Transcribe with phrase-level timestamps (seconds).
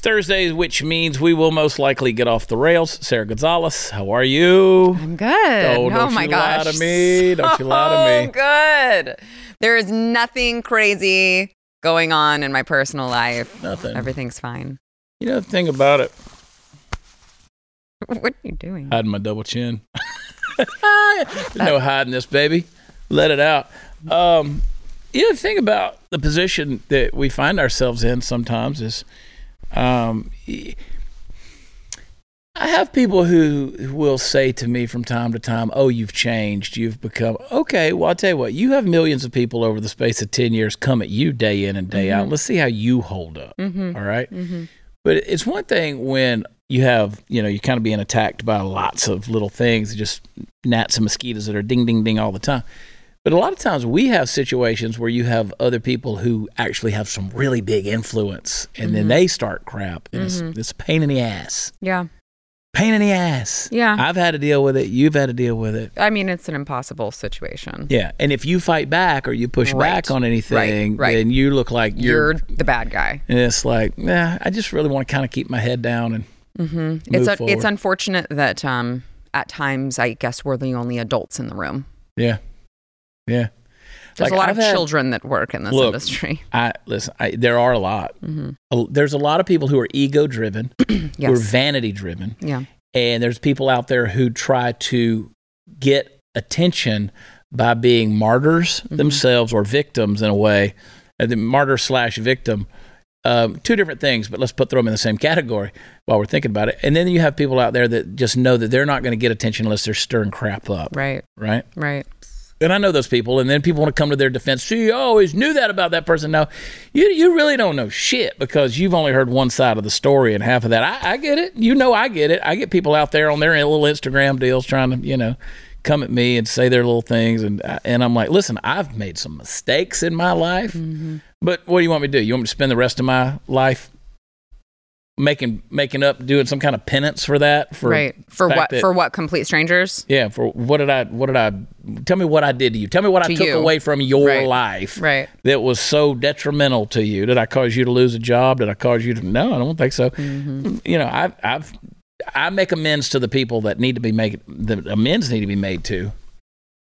[0.00, 2.92] Thursday, which means we will most likely get off the rails.
[3.06, 4.96] Sara Gonzales, how are you?
[5.00, 5.76] I'm good.
[5.76, 6.64] Oh, don't my you gosh.
[6.66, 7.34] lie to me.
[7.34, 8.26] Don't you lie to me.
[8.26, 8.32] So
[9.06, 9.16] good.
[9.60, 11.52] There is nothing crazy
[11.82, 13.62] going on in my personal life.
[13.62, 13.96] Nothing.
[13.96, 14.78] Everything's fine.
[15.20, 16.12] You know the thing about it,
[18.06, 18.90] What are you doing?
[18.90, 19.82] hiding my double chin.
[21.56, 22.64] No hiding this, baby.
[23.08, 23.70] Let it out.
[24.10, 24.62] Um,
[25.12, 29.04] you know the thing about the position that we find ourselves in sometimes is,
[29.74, 30.30] um,
[32.56, 36.76] I have people who will say to me from time to time, "Oh, you've changed.
[36.76, 38.52] You've become okay." Well, I'll tell you what.
[38.52, 41.64] You have millions of people over the space of ten years come at you day
[41.64, 42.28] in and day out.
[42.28, 43.56] Let's see how you hold up.
[43.56, 43.96] Mm-hmm.
[43.96, 44.28] All right?
[45.04, 48.60] But it's one thing when you have, you know, you're kind of being attacked by
[48.60, 50.28] lots of little things, just
[50.64, 52.62] gnats and mosquitoes that are ding, ding, ding all the time.
[53.22, 56.92] But a lot of times we have situations where you have other people who actually
[56.92, 59.08] have some really big influence and then mm-hmm.
[59.10, 60.08] they start crap.
[60.12, 60.58] And it's, mm-hmm.
[60.58, 61.72] it's a pain in the ass.
[61.82, 62.06] Yeah.
[62.72, 63.68] Pain in the ass.
[63.70, 63.94] Yeah.
[63.98, 64.86] I've had to deal with it.
[64.86, 65.92] You've had to deal with it.
[65.98, 67.88] I mean, it's an impossible situation.
[67.90, 68.12] Yeah.
[68.18, 69.90] And if you fight back or you push Right.
[69.90, 70.98] back on anything, right.
[70.98, 71.16] Right.
[71.16, 72.40] then you look like You're, you're.
[72.48, 73.22] the bad guy.
[73.28, 76.14] and it's like, nah, I just really want to kind of keep my head down
[76.14, 76.24] and
[76.58, 77.14] mm-hmm.
[77.14, 79.02] It's move a, it's unfortunate that um,
[79.34, 81.84] at times I guess we're the only adults in the room.
[82.16, 82.38] Yeah.
[83.30, 83.48] Yeah.
[84.16, 86.42] There's Like, a lot I've of had- children that work in this Look, industry.
[86.52, 88.14] I listen, I, there are a lot.
[88.22, 88.92] Mm-hmm.
[88.92, 92.64] There's a lot of people who are ego driven, who are vanity driven, Yeah.
[92.92, 95.30] and there's people out there who try to
[95.78, 97.12] get attention
[97.52, 98.96] by being martyrs Mm-hmm.
[98.96, 100.74] themselves or victims in a way.
[101.20, 102.66] Uh, The martyr slash victim,
[103.24, 105.70] um, two different things, but let's put them in the same category
[106.06, 106.78] while we're thinking about it.
[106.82, 109.16] And then you have people out there that just know that they're not going to
[109.16, 111.22] get attention unless they're stirring crap up, Right.
[111.36, 111.64] right?
[111.76, 112.06] Right.
[112.60, 114.62] And I know those people, and then people want to come to their defense.
[114.62, 116.30] See, you always knew that about that person.
[116.30, 116.46] No,
[116.92, 120.34] you you really don't know shit because you've only heard one side of the story
[120.34, 120.82] and half of that.
[120.82, 121.56] I, I get it.
[121.56, 122.40] You know, I get it.
[122.44, 125.36] I get people out there on their little Instagram deals trying to, you know,
[125.82, 129.16] come at me and say their little things, and and I'm like, listen, I've made
[129.16, 131.18] some mistakes in my life, mm-hmm.
[131.40, 132.20] but what do you want me to do?
[132.22, 133.89] You want me to spend the rest of my life?
[135.20, 138.14] Making making up, doing some kind of penance for that, for right.
[138.30, 138.70] For what?
[138.70, 139.12] that- For what?
[139.12, 140.06] Complete strangers.
[140.08, 141.52] yeah, for what did I what did I
[142.06, 142.86] tell me what I did to you?
[142.88, 143.58] Tell me what I took you.
[143.58, 144.46] away from your Right.
[144.46, 145.28] life Right.
[145.42, 147.26] that was so detrimental to you.
[147.26, 148.60] Did I cause you to lose a job?
[148.60, 150.08] Did I cause you to No, I don't think so.
[150.10, 150.76] Mm-hmm.
[150.86, 151.72] You know, I've I've
[152.34, 155.46] I make amends to the people that need to be made the amends need to
[155.46, 156.12] be made to.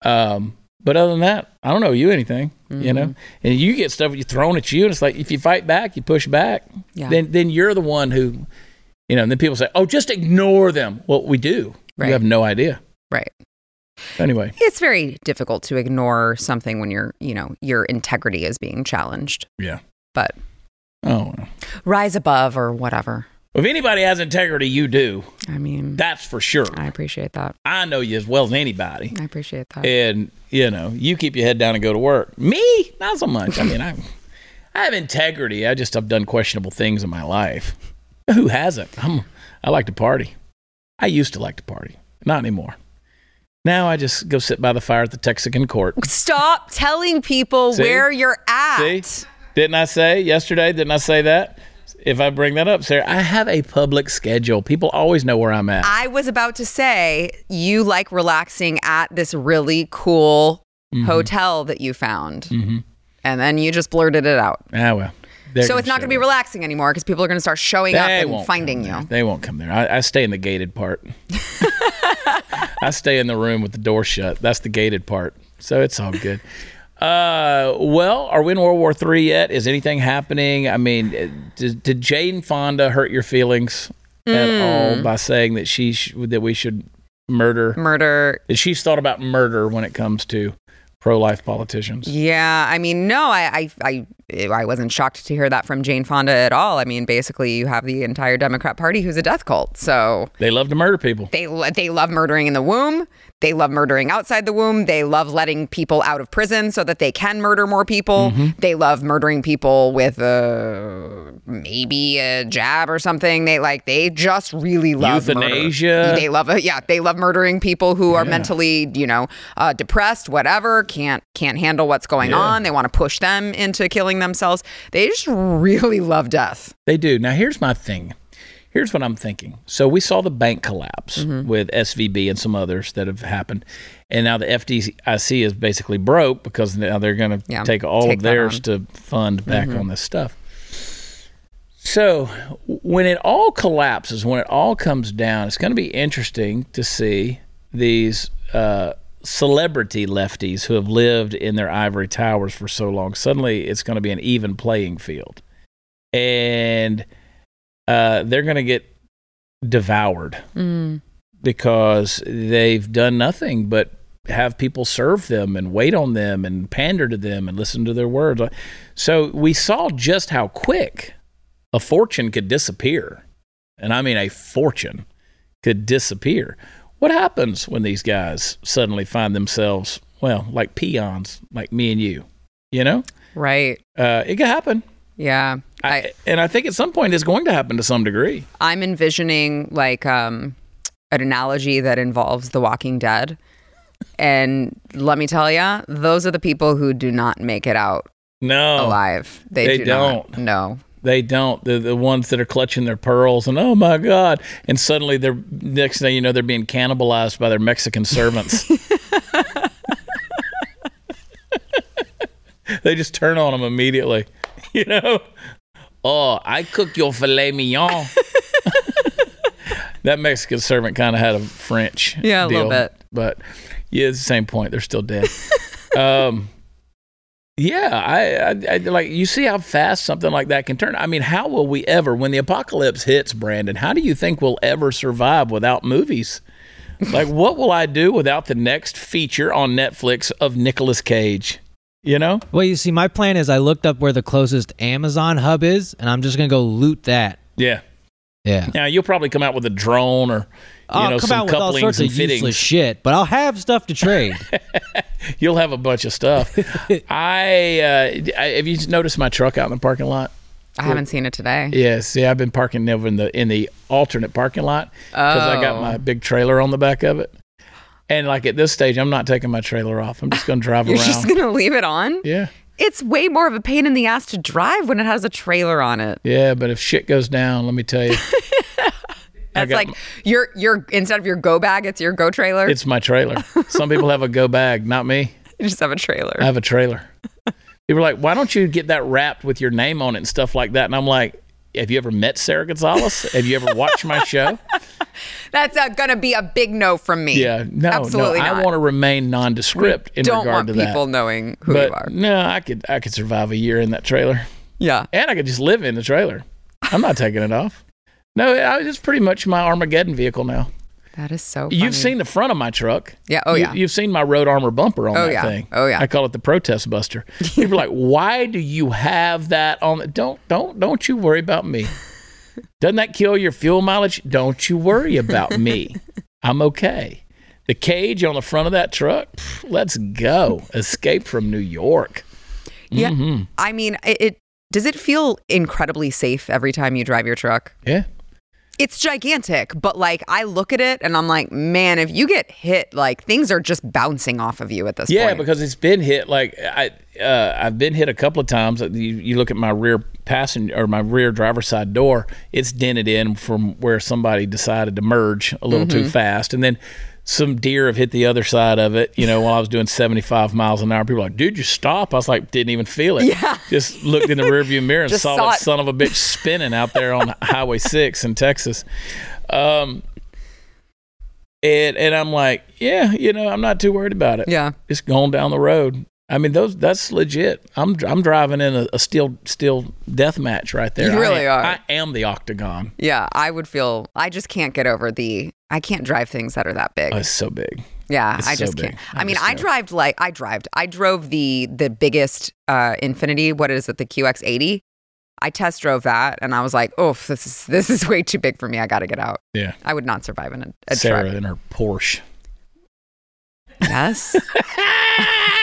[0.05, 3.07] Um but other than that, I don't know you anything, you know.
[3.07, 3.13] Mm-hmm.
[3.45, 5.97] And you get stuff you thrown at you, and it's like if you fight back,
[5.97, 7.09] you push back, Yeah.
[7.09, 8.47] then then you're the one who,
[9.09, 9.23] you know.
[9.23, 11.75] And then people say, "Oh, just ignore them." Well, we do.
[11.97, 12.07] Right.
[12.09, 12.81] You have no idea.
[13.11, 13.29] Right.
[14.19, 18.83] Anyway, It's very difficult to ignore something when your, you know, your integrity is being
[18.85, 19.47] challenged.
[19.59, 19.81] Yeah.
[20.15, 20.35] But
[21.05, 21.35] oh,
[21.85, 23.27] rise above or whatever.
[23.55, 25.25] If anybody has integrity, you do.
[25.49, 26.67] I mean, That's for sure.
[26.75, 27.55] I appreciate that.
[27.65, 29.85] I know you as well as anybody, I appreciate that.
[29.85, 32.37] and you know you keep your head down and go to work.
[32.39, 33.59] Me, not so much.
[33.59, 33.95] I mean, I,
[34.75, 35.67] I have integrity.
[35.67, 37.77] I just have done questionable things in my life.
[38.35, 39.03] Who hasn't?
[39.03, 39.25] I'm.
[39.65, 40.35] I like to party.
[40.99, 42.77] I used to like to party, not anymore.
[43.65, 45.95] Now I just go sit by the fire at the Texican court.
[46.07, 47.83] Stop telling people See?
[47.83, 49.03] where you're at.
[49.05, 49.27] See?
[49.55, 50.73] Didn't I say yesterday?
[50.73, 51.59] Didn't I say that?
[52.05, 54.61] If I bring that up, Sarah, I have a public schedule.
[54.63, 55.85] People always know where I'm at.
[55.87, 60.63] I was about to say you like relaxing at this really cool
[60.95, 61.05] Mm-hmm.
[61.07, 62.51] hotel that you found.
[63.25, 64.63] And then you just blurted it out.
[64.75, 65.13] ah, well.
[65.65, 67.95] so it's not going to be relaxing anymore because people are going to start showing
[67.95, 69.01] up They and won't finding you.
[69.09, 69.73] They won't come there.
[69.73, 71.03] I, I stay in the gated part.
[72.83, 74.39] I stay in the room with the door shut.
[74.41, 75.35] That's the gated part.
[75.59, 76.41] So it's all good.
[77.03, 79.51] Uh, well, are we in World War Three yet?
[79.51, 80.69] Is anything happening?
[80.69, 83.91] I mean, uh, did, did Jane Fonda hurt your feelings
[84.27, 84.63] at Hmm.
[84.63, 86.85] all by saying that she sh- that we should
[87.29, 87.75] murder?
[87.77, 88.39] Murder.
[88.47, 90.53] That she's thought about murder when it comes to
[91.01, 92.07] pro-life politicians.
[92.07, 96.05] Yeah, I mean, no, I, I, I, I wasn't shocked to hear that from Jane
[96.05, 96.79] Fonda at all.
[96.79, 99.77] I mean, basically, you have the entire Democrat Party who's a death cult.
[99.77, 101.29] So They love to murder people.
[101.33, 103.07] they they love murdering in the womb.
[103.41, 104.85] They love murdering outside the womb.
[104.85, 108.31] They love letting people out of prison so that they can murder more people.
[108.31, 108.61] Mm-hmm.
[108.61, 113.45] They love murdering people with uh, maybe a jab or something.
[113.45, 115.41] They like they just really love murder.
[115.49, 116.13] Euthanasia.
[116.17, 116.63] They love it.
[116.63, 119.27] Yeah, they love murdering people who are mentally, you know,
[119.57, 122.37] uh, depressed, whatever, can't can't handle what's going Yeah.
[122.39, 122.63] on.
[122.63, 124.63] They want to push them into killing themselves.
[124.93, 126.75] They just really love death.
[126.87, 127.19] They do.
[127.19, 128.15] Now, here's my thing.
[128.71, 129.59] Here's what I'm thinking.
[129.67, 131.47] So we saw the bank collapse Mm-hmm.
[131.47, 133.67] with SVB and some others that have happened,
[134.11, 138.07] and now the FDIC is basically broke because now they're going to Yeah, take all
[138.09, 138.61] take of theirs.
[138.61, 138.87] Mm-hmm.
[138.87, 140.35] to fund back on this stuff.
[141.77, 142.27] So
[142.67, 146.83] when it all collapses, when it all comes down, it's going to be interesting to
[146.85, 147.41] see
[147.73, 148.93] these uh,
[149.25, 153.15] celebrity lefties who have lived in their ivory towers for so long.
[153.15, 155.43] Suddenly, it's going to be an even playing field,
[156.13, 157.05] and
[157.89, 158.85] uh, they're going to get
[159.67, 161.01] devoured Mm.
[161.43, 163.93] because they've done nothing but
[164.29, 167.93] have people serve them and wait on them and pander to them and listen to
[167.95, 168.41] their words.
[168.95, 171.15] So we saw just how quick
[171.73, 173.25] a fortune could disappear.
[173.79, 175.07] And I mean a fortune
[175.63, 176.57] could disappear.
[177.03, 182.27] What happens when these guys suddenly find themselves, well, like peons, like me and you?
[182.71, 183.03] You know?
[183.35, 183.81] Right.
[183.99, 184.85] Uh, it could happen.
[185.17, 185.57] Yeah.
[185.83, 188.45] I, I, and I think at some point it's going to happen to some degree.
[188.61, 190.55] I'm envisioning like um,
[191.11, 193.37] an analogy that involves The Walking Dead.
[194.17, 198.07] And let me tell you, those are the people who do not make it out
[198.41, 198.87] No.
[198.87, 199.43] alive.
[199.51, 200.31] They, they do don't.
[200.31, 200.39] Not.
[200.39, 200.79] No.
[201.03, 201.63] They don't.
[201.65, 204.41] They're the ones that are clutching their pearls and oh my god!
[204.67, 208.69] And suddenly they're next thing you know they're being cannibalized by their Mexican servants.
[212.83, 214.27] they just turn on them immediately.
[214.75, 215.19] You know,
[216.03, 217.91] oh, I cook your filet mignon.
[220.03, 222.95] that Mexican servant kind of had a French Yeah, a little deal, bit.
[223.13, 223.37] but
[223.91, 224.71] yeah, it's the same point.
[224.71, 225.29] They're still dead.
[225.95, 226.49] um,
[227.57, 230.97] yeah, I, I, I like you see how fast something like that can turn.
[230.97, 233.77] I mean, how will we ever, when the apocalypse hits, Brandon?
[233.77, 236.41] How do you think we'll ever survive without movies?
[237.13, 241.59] Like, what will I do without the next feature on Netflix of Nicolas Cage?
[242.05, 245.37] You know, Well, you see, my plan is I looked up where the closest Amazon
[245.37, 247.39] hub is, and I'm just gonna go loot that.
[247.57, 247.81] yeah.
[248.45, 248.71] Yeah.
[248.75, 250.49] Now you'll probably come out with a drone or
[250.95, 253.61] I'll know come some out with all sorts and of useless shit, but I'll have
[253.61, 254.37] stuff to trade.
[255.39, 256.57] You'll have a bunch of stuff.
[257.11, 260.33] I, uh, I have you noticed my truck out in the parking lot?
[260.79, 261.69] I haven't seen it today.
[261.73, 265.61] Yes, yeah, I've been parking over in the in the alternate parking lot because I
[265.61, 265.81] got Oh.
[265.83, 267.33] my big trailer on the back of it.
[268.09, 270.23] And like at this stage, I'm not taking my trailer off.
[270.23, 270.97] I'm just going to drive around.
[270.97, 272.21] You're just going to leave it on?
[272.25, 272.49] yeah,
[272.79, 275.31] It's way more of a pain in the ass to drive when it has a
[275.31, 276.21] trailer on it.
[276.25, 278.17] yeah, but if shit goes down, let me tell you,
[279.55, 282.69] That's got like your your instead of your go bag, it's your go trailer.
[282.69, 283.43] it's my trailer.
[283.69, 285.33] Some people have a go bag, not me.
[285.59, 286.37] you just have a trailer.
[286.41, 287.03] I have a trailer.
[287.89, 290.29] People are like, why don't you get that wrapped with your name on it and
[290.29, 290.85] stuff like that?
[290.87, 291.43] And I'm like,
[291.75, 293.23] have you ever met Sara Gonzales?
[293.33, 294.59] Have you ever watched my show?
[295.53, 297.43] That's uh, gonna be a big no from me.
[297.43, 298.47] Yeah, no, absolutely no.
[298.47, 298.57] not.
[298.57, 301.13] I want to remain nondescript in Don't regard want to people that.
[301.13, 302.09] knowing who But you are.
[302.11, 304.47] no, I could I could survive a year in that trailer,
[304.79, 305.07] Yeah.
[305.13, 306.45] and I could just live in the trailer.
[306.83, 307.85] I'm not taking it off.
[308.35, 310.71] No, it's pretty much my Armageddon vehicle now.
[311.17, 311.65] That is so.
[311.69, 311.77] Funny.
[311.77, 313.15] You've seen the front of my truck.
[313.29, 313.73] Yeah, oh, You- yeah.
[313.75, 315.43] You've seen my road armor bumper on Oh, that yeah.
[315.43, 315.67] thing.
[315.71, 316.01] Oh, yeah.
[316.01, 317.27] I call it the protest buster.
[317.41, 319.99] People are like, why do you have that on?
[319.99, 320.07] The-?
[320.07, 321.87] Don't don't don't you worry about me.
[322.81, 324.23] Doesn't that kill your fuel mileage?
[324.27, 325.95] Don't you worry about me.
[326.43, 327.25] I'm okay.
[327.67, 329.31] The cage on the front of that truck.
[329.37, 330.63] pff, Let's go.
[330.75, 332.25] Escape from New York.
[332.91, 333.11] Yeah.
[333.11, 333.43] Mm-hmm.
[333.59, 334.39] I mean, it, it
[334.73, 337.75] does it feel incredibly safe every time you drive your truck?
[337.87, 338.05] Yeah.
[338.79, 342.51] It's gigantic, but like I look at it and I'm like, man, if you get
[342.51, 345.37] hit, like things are just bouncing off of you at this Yeah, point.
[345.37, 346.29] Yeah, because it's been hit.
[346.29, 346.91] Like I,
[347.21, 348.81] uh, I've been hit a couple of times.
[348.81, 353.07] You, you look at my rear passenger or my rear driver's side door; it's dented
[353.09, 356.05] in from where somebody decided to merge a little Mm-hmm.
[356.05, 356.79] too fast, and then
[357.25, 359.15] some deer have hit the other side of it.
[359.17, 362.15] You know, while I was doing seventy-five miles an hour, people like, "Dude, you stop!"
[362.15, 363.59] I was like, "Didn't even feel it." Yeah.
[363.71, 366.75] just looked in the rearview mirror and saw saw that son of a bitch spinning
[366.75, 368.85] out there on Highway Six in Texas.
[369.51, 370.03] Um,
[371.63, 374.73] and and I'm like, yeah, you know, I'm not too worried about it yeah.
[374.89, 376.07] just going down the road.
[376.29, 377.71] I mean, those that's legit.
[377.77, 381.13] I'm I'm driving in a, a steel steel death match right there.
[381.13, 381.63] You really I, are.
[381.63, 382.93] I am the octagon.
[382.97, 386.67] Yeah, I would feel I just can't get over the I can't drive things that
[386.67, 387.13] are that big.
[387.13, 387.83] Oh, it's so big.
[388.09, 388.91] yeah, it's I so just big.
[388.97, 389.15] can't.
[389.15, 393.53] I I mean, I drove like I drove I drove the the biggest uh Infiniti,
[393.53, 394.81] what is it, the QX80?
[395.43, 398.39] I test drove that and I was like, "Oh, this is this is way too
[398.39, 398.79] big for me.
[398.79, 401.35] I got to get out." Yeah, I would not survive in a, a Sarah truck.
[401.35, 402.21] in her Porsche.
[403.83, 404.37] Yes.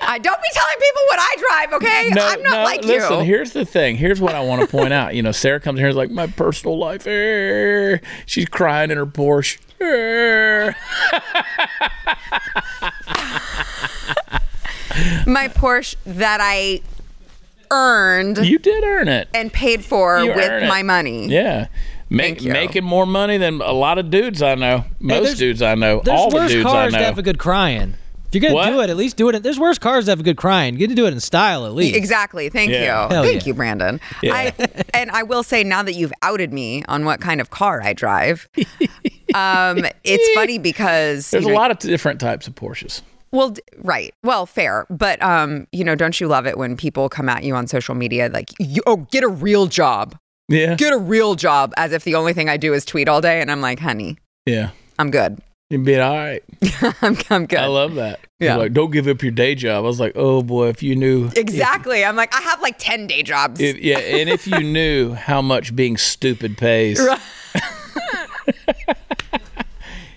[0.00, 2.10] I don't be telling people what I drive, okay?
[2.36, 3.24] I'm not like listen, you.
[3.24, 3.96] here's the thing.
[3.96, 5.14] Here's what I want to point out.
[5.14, 7.06] You know, Sarah comes here and is like, my personal life.
[7.06, 9.58] eh." She's crying in her Porsche.
[9.80, 10.72] eh."
[15.26, 16.80] My Porsche that I
[17.70, 19.28] earned You did earn it.
[19.34, 20.68] and paid for You with earn it.
[20.68, 21.28] my money.
[21.28, 21.66] Yeah.
[22.10, 24.84] Make, making more money than a lot of dudes I know.
[24.98, 26.02] Most there's- dudes I know.
[26.10, 26.98] All the dudes I cars know.
[27.00, 27.94] to have a good cry in.
[28.28, 28.68] If you're gonna What?
[28.70, 29.34] do it, at least do it.
[29.34, 30.74] In, there's worse cars that have a good crying.
[30.74, 31.96] You get to do it in style at least.
[31.96, 32.48] Exactly.
[32.50, 33.04] Thank Yeah.
[33.08, 33.14] you.
[33.14, 33.46] Hell Thank yeah.
[33.46, 34.00] you, Brandon.
[34.22, 34.34] Yeah.
[34.34, 34.52] I,
[34.92, 37.94] and I will say now that you've outed me on what kind of car I
[37.94, 38.46] drive,
[39.34, 43.02] um, it's funny because There's you a lot of different types of Porsches.
[43.30, 44.14] Well, right.
[44.22, 44.86] Well, fair.
[44.90, 47.94] But um, you know, don't you love it when people come at you on social
[47.94, 50.16] media like, you, "Oh, get a real job.
[50.48, 50.74] Yeah.
[50.76, 53.40] Get a real job," as if the only thing I do is tweet all day,
[53.42, 54.16] and I'm like, "Honey,
[54.46, 54.70] Yeah.
[54.98, 55.40] I'm good.
[55.70, 56.42] You'd be all right.
[57.02, 58.20] I'm, I'm good." I love that.
[58.40, 58.56] Yeah.
[58.56, 59.84] Like, don't give up your day job.
[59.84, 61.28] I was like, oh boy, if you knew.
[61.36, 62.04] exactly.
[62.04, 63.60] I'm like, I have like ten day jobs.
[63.60, 67.20] If, yeah, and if you knew how much being stupid pays, Right.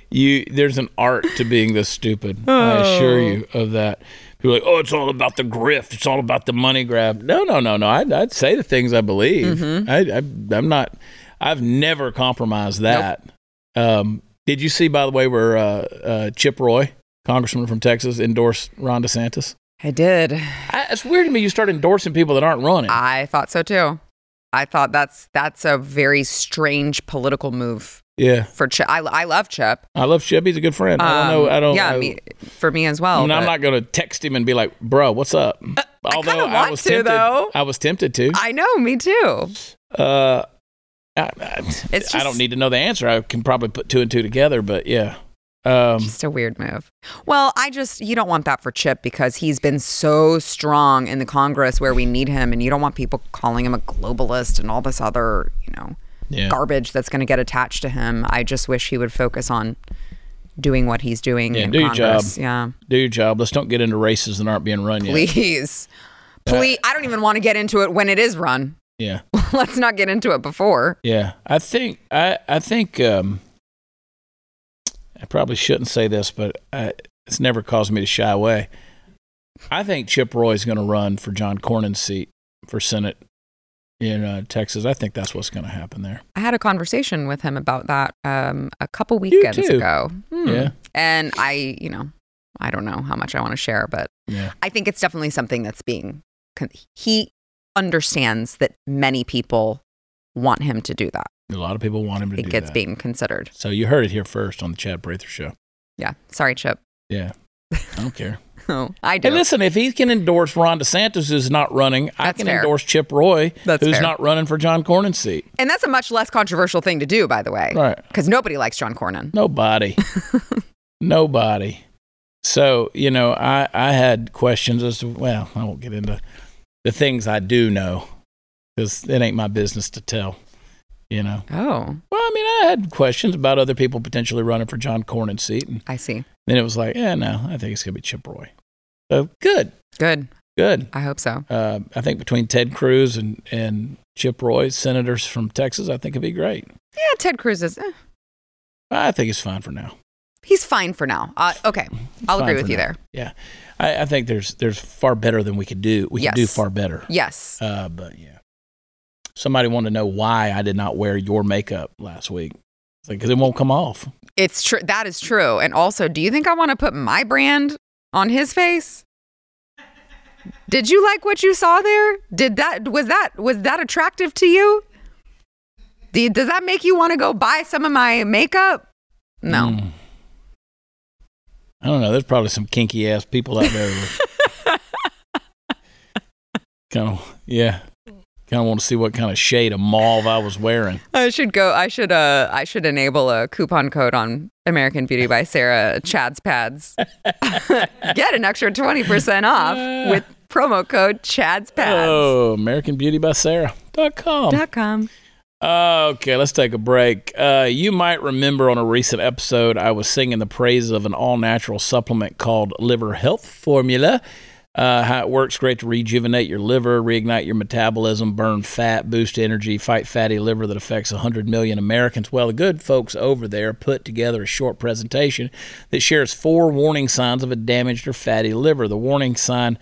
[0.10, 2.48] you there's an art to being this stupid.
[2.48, 4.02] I assure you of that.
[4.40, 5.94] People are like, oh, it's all about the grift.
[5.94, 7.22] It's all about the money grab.
[7.22, 7.88] No, no, no, no.
[7.88, 9.58] I'd, I'd say the things I believe.
[9.58, 9.90] Mm-hmm.
[9.90, 10.96] I, I, I'm not.
[11.40, 13.24] I've never compromised that.
[13.76, 16.94] Um, did you see, by the way, where uh, uh, Chip Roy,
[17.26, 19.56] congressman from Texas, endorsed Ron DeSantis?
[19.84, 20.34] I did.
[20.34, 21.40] I, it's weird to me.
[21.40, 22.90] You start endorsing people that aren't running.
[22.92, 24.00] I thought so too.
[24.54, 28.88] I thought that's that's a very strange political move yeah, for Chip.
[28.90, 29.86] I, I love Chip.
[29.96, 30.46] I love Chip.
[30.46, 31.02] He's a good friend.
[31.02, 31.48] I don't know.
[31.48, 31.76] Um, I don't.
[31.76, 33.20] Yeah, I, me, for me as well.
[33.20, 35.64] I mean, I'm not going to text him and be like, "Bro, what's up?"
[36.04, 37.08] Although kinda want was to, tempted.
[37.08, 37.52] though.
[37.56, 38.32] I was tempted to.
[38.36, 38.78] I know.
[38.78, 39.50] Me too.
[39.96, 40.44] Uh,
[41.18, 43.08] I, I, It's I don't need to know the answer.
[43.08, 44.62] I can probably put two and two together.
[44.62, 45.18] But yeah,
[45.64, 46.92] um, Just a weird move.
[47.28, 51.20] Well, I just you don't want that for Chip because he's been so strong in
[51.20, 54.60] the Congress where we need him, and you don't want people calling him a globalist
[54.60, 55.96] and all this other you know
[56.30, 58.26] yeah, garbage that's going to get attached to him.
[58.30, 59.76] I just wish he would focus on
[60.60, 62.24] doing what he's doing Yeah, do your job.
[62.38, 63.40] Yeah, do your job.
[63.40, 65.12] Let's don't get into races that aren't being run yet.
[65.12, 65.88] please,
[66.46, 66.80] please.
[66.84, 68.78] I don't even want to get into it when it is run.
[69.02, 69.22] Yeah,
[69.54, 71.00] Let's not get into it before.
[71.04, 71.34] yeah.
[71.48, 73.40] I think I I think um,
[75.22, 76.94] I probably shouldn't say this, but I,
[77.28, 78.70] it's never caused me to shy away.
[79.70, 82.30] I think Chip Roy is going to run for John Cornyn's seat
[82.68, 83.18] for Senate
[84.00, 84.86] in uh, Texas.
[84.86, 86.22] I think that's what's going to happen there.
[86.36, 90.10] I had a conversation with him about that um, a couple weekends ago.
[90.32, 90.48] Hmm.
[90.48, 92.10] Yeah, And I, you know,
[92.60, 95.30] I don't know how much I want to share, but yeah, I think it's definitely
[95.30, 96.22] something that's being,
[96.56, 97.32] con- he
[97.76, 99.82] understands that many people
[100.36, 101.28] want him to do that.
[101.52, 102.74] a lot of people want him to It do gets that.
[102.74, 103.50] being considered.
[103.54, 105.54] So you heard it here first on the Chad Prather show.
[105.98, 106.14] Yeah.
[106.32, 106.80] Sorry, Chip.
[107.10, 107.34] Yeah,
[107.74, 108.40] I don't care.
[108.70, 109.28] Oh, I do.
[109.30, 112.58] Hey, listen, if he can endorse Ron DeSantis, who's not running, I can fair.
[112.58, 114.02] endorse Chip Roy, That's who's fair.
[114.04, 115.46] not running for John Cornyn's seat.
[115.60, 117.74] and that's a much less controversial thing to do, by the way.
[117.76, 117.98] Right.
[118.08, 119.34] Because nobody likes John Cornyn.
[119.34, 119.98] Nobody.
[121.02, 121.80] Nobody.
[122.44, 126.20] So, you know, I, I had questions as to, well, I won't get into
[126.84, 128.08] the things I do know
[128.76, 130.38] because it ain't my business to tell,
[131.10, 131.44] you know.
[131.52, 135.44] Oh, Well, I mean, I had questions about other people potentially running for John Cornyn's
[135.44, 135.68] seat.
[135.68, 136.24] And I see.
[136.48, 138.50] then it was like, yeah, no, I think it's going to be Chip Roy.
[139.12, 140.30] So good, Good.
[140.58, 140.88] good.
[140.94, 141.44] I hope so.
[141.50, 146.14] Uh, I think between Ted Cruz and, and Chip Roy, senators from Texas, I think
[146.14, 146.66] it'd be great.
[146.96, 147.92] Yeah, Ted Cruz is, eh,
[148.90, 149.96] I think it's fine for now.
[150.44, 151.34] He's fine for now.
[151.38, 151.88] Uh, okay.
[152.28, 152.84] I'll Fine agree with you now.
[152.84, 152.96] there.
[153.14, 153.32] Yeah,
[153.80, 156.08] I, I think there's there's far better than we could do.
[156.12, 157.06] We could do far better.
[157.10, 157.58] Yes.
[157.62, 158.40] Uh, but yeah,
[159.36, 162.54] somebody wanted to know why I did not wear your makeup last week.
[163.02, 164.08] It's like because it won't come off.
[164.38, 164.80] It's true.
[164.84, 165.60] That is true.
[165.60, 167.76] And also, do you think I want to put my brand
[168.14, 169.04] on his face?
[170.70, 172.18] Did you like what you saw there?
[172.34, 174.84] Did that was that was that attractive to you?
[176.14, 178.90] Do- Does that make you want to go buy some of my makeup?
[179.42, 179.68] No.
[179.68, 179.92] Mm.
[181.82, 182.12] I don't know.
[182.12, 184.08] There's probably some kinky ass people out there.
[186.92, 187.80] kind of yeah.
[188.48, 191.00] Kind of want to see what kind of shade of mauve I was wearing.
[191.14, 191.72] I should go.
[191.74, 192.12] I should.
[192.12, 196.98] Uh, I should enable a coupon code on American Beauty by Sarah Chad's Pads.
[198.14, 199.78] Get an extra twenty percent off
[200.10, 202.10] with promo code Chad's Pads.
[202.10, 204.52] Oh, AmericanBeautyBySarah.com.
[204.52, 205.10] Dot com.
[205.62, 207.32] Okay, let's take a break.
[207.38, 211.14] Uh, you might remember on a recent episode, I was singing the praises of an
[211.14, 214.22] all natural supplement called Liver Health Formula.
[214.74, 219.38] Uh, how it works great to rejuvenate your liver, reignite your metabolism, burn fat, boost
[219.38, 222.32] energy, fight fatty liver that affects 100 million Americans.
[222.32, 225.52] Well, the good folks over there put together a short presentation
[225.92, 228.88] that shares four warning signs of a damaged or fatty liver.
[228.88, 229.78] The warning sign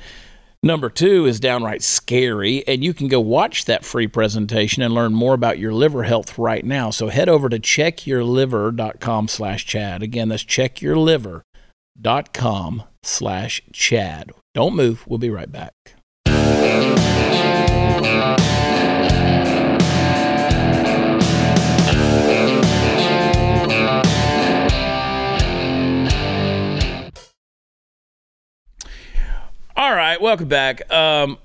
[0.61, 5.13] Number two is downright scary, and you can go watch that free presentation and learn
[5.13, 6.89] more about your liver health right now.
[6.89, 10.03] So head over to checkyourliver.com slash Chad.
[10.03, 14.31] Again, that's checkyourliver.com slash Chad.
[14.53, 15.07] Don't move.
[15.07, 15.93] We'll be right back.
[29.79, 30.91] All right, welcome back.
[30.91, 31.38] Um,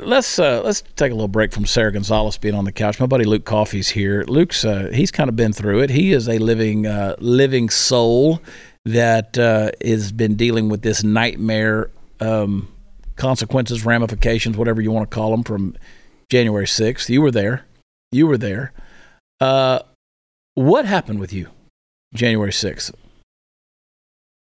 [0.00, 2.98] let's uh, let's take a little break from Sara Gonzales being on the couch.
[2.98, 4.24] My buddy Luke Coffee's here.
[4.26, 5.90] Luke's uh, he's kind of been through it.
[5.90, 8.40] He is a living uh, living soul
[8.86, 12.72] that uh, has been dealing with this nightmare um,
[13.16, 15.76] consequences, ramifications, whatever you want to call them, from
[16.30, 17.10] January sixth.
[17.10, 17.66] You were there.
[18.10, 18.72] You were there.
[19.38, 19.80] Uh,
[20.54, 21.50] what happened with you,
[22.14, 22.90] January sixth?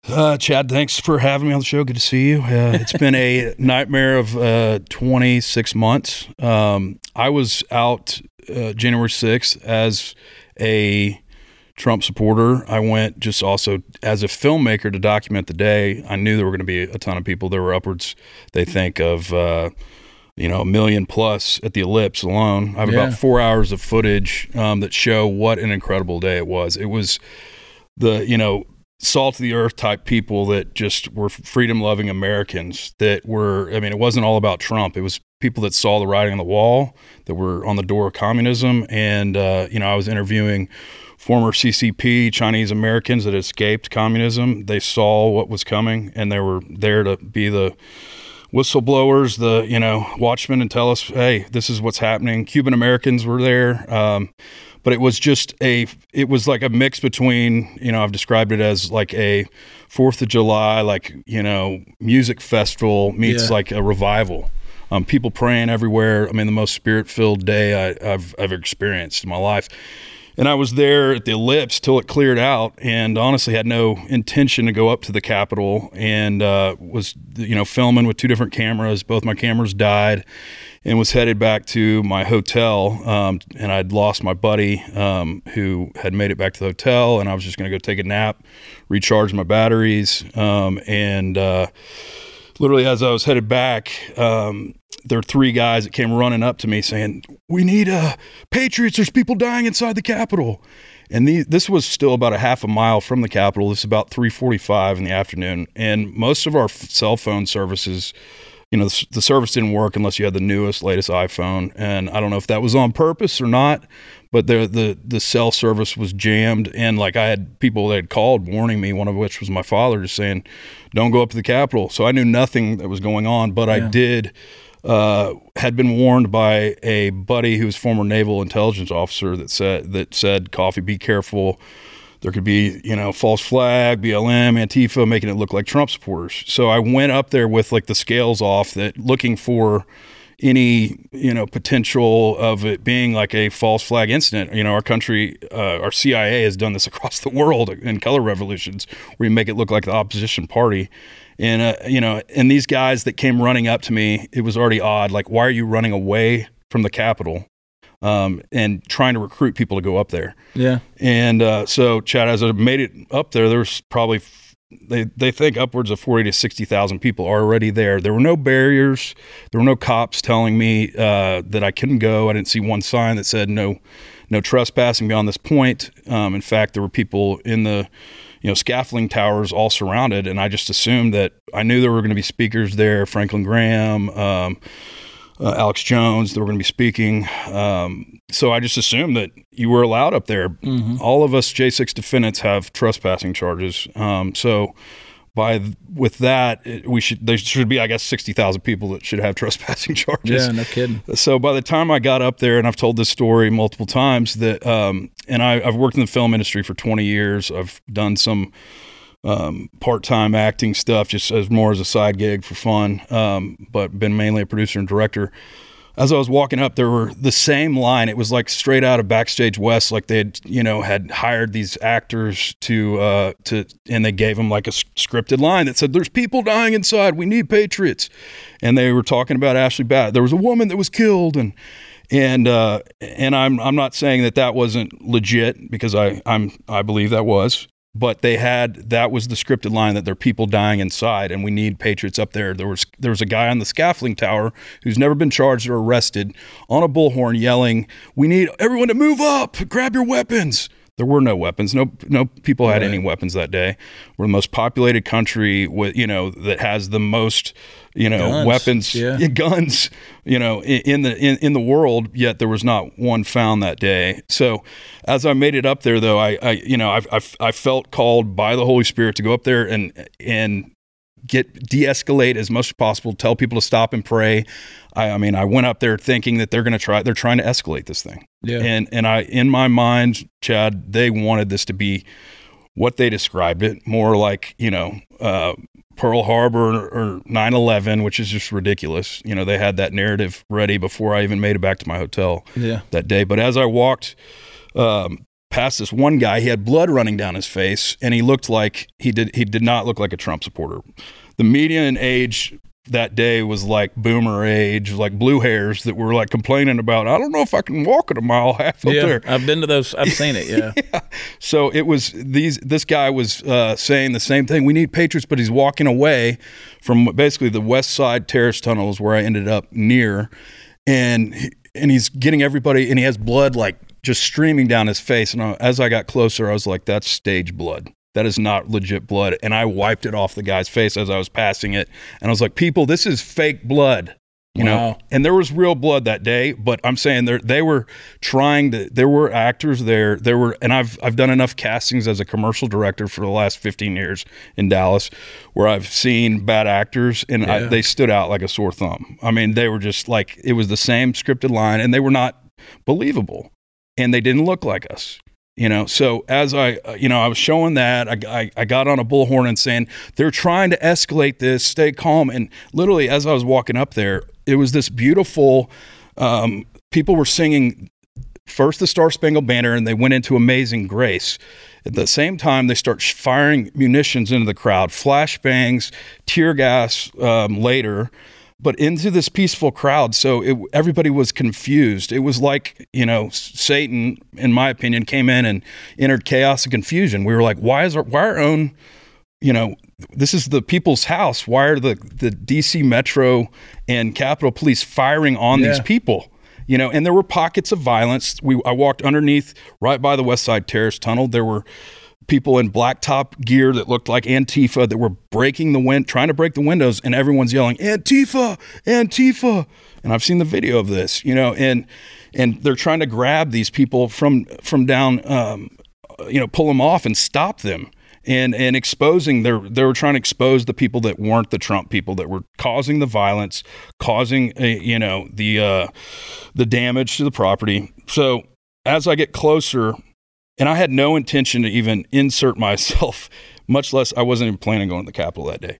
[0.09, 1.85] Uh, Chad, thanks for having me on the show.
[1.85, 2.40] Good to see you.
[2.42, 6.26] Uh, it's been a nightmare of uh, 26 months.
[6.38, 10.14] Um, I was out uh, January 6th as
[10.59, 11.21] a
[11.76, 12.64] Trump supporter.
[12.69, 16.02] I went just also as a filmmaker to document the day.
[16.09, 17.49] I knew there were going to be a ton of people.
[17.49, 18.16] There were upwards,
[18.52, 19.71] they think, of uh,
[20.37, 22.75] you know a million plus at the ellipse alone.
[22.76, 23.04] I have Yeah.
[23.04, 26.76] about four hours of footage um, that show what an incredible day it was.
[26.76, 27.19] It was
[27.97, 28.64] the you know
[29.02, 33.80] salt of the earth type people that just were freedom loving Americans that were I
[33.80, 34.97] mean it wasn't all about Trump.
[34.97, 38.09] It was people that saw the writing on the wall that were on the door
[38.09, 38.87] of communism.
[38.90, 40.69] And uh, you know I was interviewing
[41.16, 44.66] former CCP Chinese Americans that escaped communism.
[44.66, 47.75] They saw what was coming and they were there to be the
[48.52, 52.45] whistleblowers, the you know watchmen, and tell us, hey, this is what's happening.
[52.45, 54.30] Cuban Americans were there, um,
[54.82, 58.52] but it was just a, it was like a mix between, you know, I've described
[58.52, 59.46] it as like a
[59.88, 63.54] Fourth of July, like you know, music festival meets Yeah.
[63.54, 64.50] like a revival.
[64.92, 66.28] Um, people praying everywhere.
[66.28, 69.68] I mean, the most spirit-filled day I, I've ever experienced in my life.
[70.37, 73.99] And I was there at the ellipse till it cleared out, and honestly had no
[74.08, 75.90] intention to go up to the Capitol.
[75.92, 79.02] And uh, was you know filming with two different cameras.
[79.02, 80.25] Both my cameras died,
[80.84, 83.06] and was headed back to my hotel.
[83.08, 87.20] Um, and I'd lost my buddy um, who had made it back to the hotel,
[87.20, 88.42] and I was just going to go take a nap,
[88.88, 91.37] recharge my batteries, um, and.
[91.37, 91.66] Uh,
[92.60, 96.58] literally as I was headed back, um, there were three guys that came running up
[96.58, 98.16] to me saying, "We need uh,
[98.50, 98.97] patriots.
[98.97, 100.62] There's people dying inside the Capitol."
[101.12, 103.71] And the, this was still about a half a mile from the Capitol.
[103.71, 108.12] This is about 3:45 in the afternoon, and most of our f- cell phone services,
[108.71, 111.73] you know, the, the service didn't work unless you had the newest, latest iPhone.
[111.75, 113.85] And I don't know if that was on purpose or not,
[114.30, 118.11] but the the the cell service was jammed, and like I had people that had
[118.11, 118.93] called warning me.
[118.93, 120.45] One of which was my father, just saying,
[120.95, 123.69] "Don't go up to the Capitol." So I knew nothing that was going on, but
[123.69, 124.33] I did
[124.85, 129.93] uh, had been warned by a buddy who was former naval intelligence officer that said
[129.93, 131.61] that said, "Coffee, be careful."
[132.21, 136.45] There could be, you know, false flag, BLM, Antifa, making it look like Trump supporters.
[136.47, 139.87] So I went up there with like the scales off, that looking for
[140.43, 144.54] any you know potential of it being like a false flag incident.
[144.54, 148.21] You know, our country, uh, our CIA has done this across the world in color
[148.21, 150.89] revolutions, where you make it look like the opposition party.
[151.39, 154.56] And uh, you know, and these guys that came running up to me, it was
[154.56, 155.11] already odd.
[155.11, 157.47] Like, why are you running away from the Capitol
[158.02, 160.34] um, and trying to recruit people to go up there?
[160.54, 160.80] Yeah.
[160.99, 164.21] And uh, so, Chad, as I made it up there, there was probably
[164.82, 168.00] they they think upwards of forty to sixty thousand people are already there.
[168.00, 169.15] There were no barriers.
[169.50, 172.30] There were no cops telling me uh, that I couldn't go.
[172.30, 173.78] I didn't see one sign that said no
[174.30, 175.91] no trespassing beyond this point.
[176.06, 177.89] Um, in fact, there were people in the
[178.43, 182.00] you know scaffolding towers all surrounded, and I just assumed that I knew there were
[182.00, 183.06] going to be speakers there.
[183.06, 184.08] Franklin Graham.
[184.10, 184.58] Um,
[185.41, 187.26] uh, Alex Jones, they were going to be speaking.
[187.47, 190.57] Um, so I just assumed that you were allowed up there.
[191.00, 193.89] All of us J6 defendants have trespassing charges.
[193.97, 194.75] Um, so
[195.35, 198.91] by th- with that, it, we should there should be I guess sixty thousand people
[198.91, 200.47] that should have trespassing charges.
[200.47, 201.03] Yeah, no kidding.
[201.15, 204.35] So by the time I got up there, and I've told this story multiple times,
[204.35, 207.50] that um, and I, I've worked in the film industry for 20 years.
[207.50, 208.53] I've done some
[209.25, 213.99] um, part-time acting stuff, just as more as a side gig for fun, um, but
[213.99, 215.30] been mainly a producer and director.
[215.97, 218.09] As I was walking up, there were the same line.
[218.09, 221.52] It was like straight out of Backstage West, like they had, you know, had hired
[221.52, 225.93] these actors to, uh, to, and they gave them like a scripted line that said,
[225.93, 227.17] "There's people dying inside.
[227.17, 228.09] We need patriots,"
[228.63, 230.15] and they were talking about Ashley Bat.
[230.15, 231.52] There was a woman that was killed, and
[232.11, 236.83] and uh, and I'm I'm not saying that that wasn't legit because I I'm I
[236.83, 240.47] believe that was, but they had that was the scripted line that there are people
[240.47, 242.55] dying inside and we need patriots up there.
[242.55, 244.53] There was there was a guy on the scaffolding tower
[244.85, 246.35] who's never been charged or arrested
[246.69, 250.69] on a bullhorn yelling, "We need everyone to move up, grab your weapons."
[251.00, 251.75] There were no weapons.
[251.75, 253.78] No, no people had any weapons that day.
[254.19, 257.54] We're the most populated country with, you know, that has the most,
[257.95, 259.17] you know, Guns, weapons, yeah.
[259.34, 259.89] guns,
[260.25, 262.15] you know, in, in the in, in the world.
[262.15, 264.21] Yet there was not one found that day.
[264.28, 264.63] So,
[265.06, 267.91] as I made it up there, though, I, I you know, I, I, I felt
[267.91, 270.71] called by the Holy Spirit to go up there and and
[271.26, 274.45] get de-escalate as much as possible, tell people to stop and pray.
[274.95, 277.02] I, I mean, I went up there thinking that they're going to try.
[277.02, 278.26] They're trying to escalate this thing.
[278.43, 278.59] Yeah.
[278.61, 282.04] And and I, in my mind, Chad, they wanted this to be
[282.75, 285.00] what they described it, more like you know.
[285.21, 285.54] Uh,
[285.97, 289.21] Pearl Harbor or 9 11, which is just ridiculous.
[289.23, 291.99] You know, they had that narrative ready before I even made it back to my
[291.99, 292.80] hotel Yeah.
[292.93, 293.23] that day.
[293.23, 294.17] But as I walked
[294.75, 298.49] um, past this one guy, he had blood running down his face, and he looked
[298.49, 299.34] like he did.
[299.34, 300.80] He did not look like a Trump supporter.
[301.36, 306.30] The median age that day was like boomer age, like blue hairs that were like
[306.30, 307.06] complaining about.
[307.06, 309.06] I don't know if I can walk at a mile half up Yeah.
[309.06, 309.21] there.
[309.26, 309.95] I've been to those.
[309.95, 310.47] I've seen it.
[310.49, 311.00] Yeah.
[311.39, 312.58] So it was these.
[312.58, 314.65] This guy was uh, saying the same thing.
[314.65, 316.39] We need patriots, but he's walking away
[316.82, 320.30] from basically the West Side Terrace tunnels where I ended up near,
[320.86, 325.00] and he- and he's getting everybody, and he has blood like just streaming down his
[325.00, 325.34] face.
[325.34, 327.93] And as I got closer, I was like, "That's stage blood.
[328.15, 331.19] That is not legit blood." And I wiped it off the guy's face as I
[331.19, 331.89] was passing it,
[332.21, 334.17] and I was like, "People, this is fake blood."
[334.56, 337.86] You know, and there was real blood that day but i'm saying they they were
[338.21, 342.19] trying to there were actors there there were and i've i've done enough castings as
[342.19, 344.25] a commercial director for the last 15 years
[344.56, 345.08] in dallas
[345.52, 349.30] where i've seen bad actors and I, they stood out like a sore thumb i
[349.30, 352.43] mean they were just like it was the same scripted line and they were not
[352.84, 353.52] believable
[354.00, 355.21] and they didn't look like us
[355.60, 355.84] you know?
[355.84, 358.99] So as i uh, you know i was showing that I, I, I got on
[358.99, 361.65] a bullhorn and saying they're trying to escalate this.
[361.65, 362.30] Stay calm.
[362.30, 365.71] And literally as i was walking up there it was this beautiful
[366.17, 367.91] um, people were singing
[368.47, 371.39] first the star spangled banner and they went into amazing grace.
[371.84, 375.93] At the same time they start firing munitions into the crowd flashbangs
[376.25, 378.10] tear gas um, later
[378.62, 380.14] but into this peaceful crowd.
[380.14, 382.12] So it, everybody was confused.
[382.12, 385.62] It was like, you know, Satan, in my opinion, came in and
[385.99, 387.25] entered chaos and confusion.
[387.25, 388.75] We were like, why is our, why our own,
[389.40, 389.76] you know,
[390.14, 391.46] this is the people's house.
[391.46, 393.50] Why are the, the DC Metro
[393.88, 396.30] and Capitol Police firing on these people?
[396.66, 398.36] You know, and there were pockets of violence.
[398.42, 401.26] We I walked underneath right by the West Side Terrace tunnel.
[401.26, 401.64] There were
[402.30, 406.34] people in blacktop gear that looked like Antifa that were breaking the wind, trying to
[406.34, 409.66] break the windows, and everyone's yelling Antifa, Antifa.
[410.02, 411.86] And I've seen the video of this, you know, and
[412.32, 415.76] and they're trying to grab these people from from down, um,
[416.28, 417.90] you know, pull them off and stop them.
[418.26, 421.88] And, and exposing they're they were trying to expose the people that weren't the Trump
[421.88, 423.64] people that were causing the violence,
[423.99, 425.86] causing you know the uh,
[426.54, 427.93] the damage to the property.
[428.06, 428.43] So
[428.84, 429.95] as I get closer,
[430.60, 433.28] and I had no intention to even insert myself,
[433.66, 435.78] much less I wasn't even planning on going to the Capitol that day.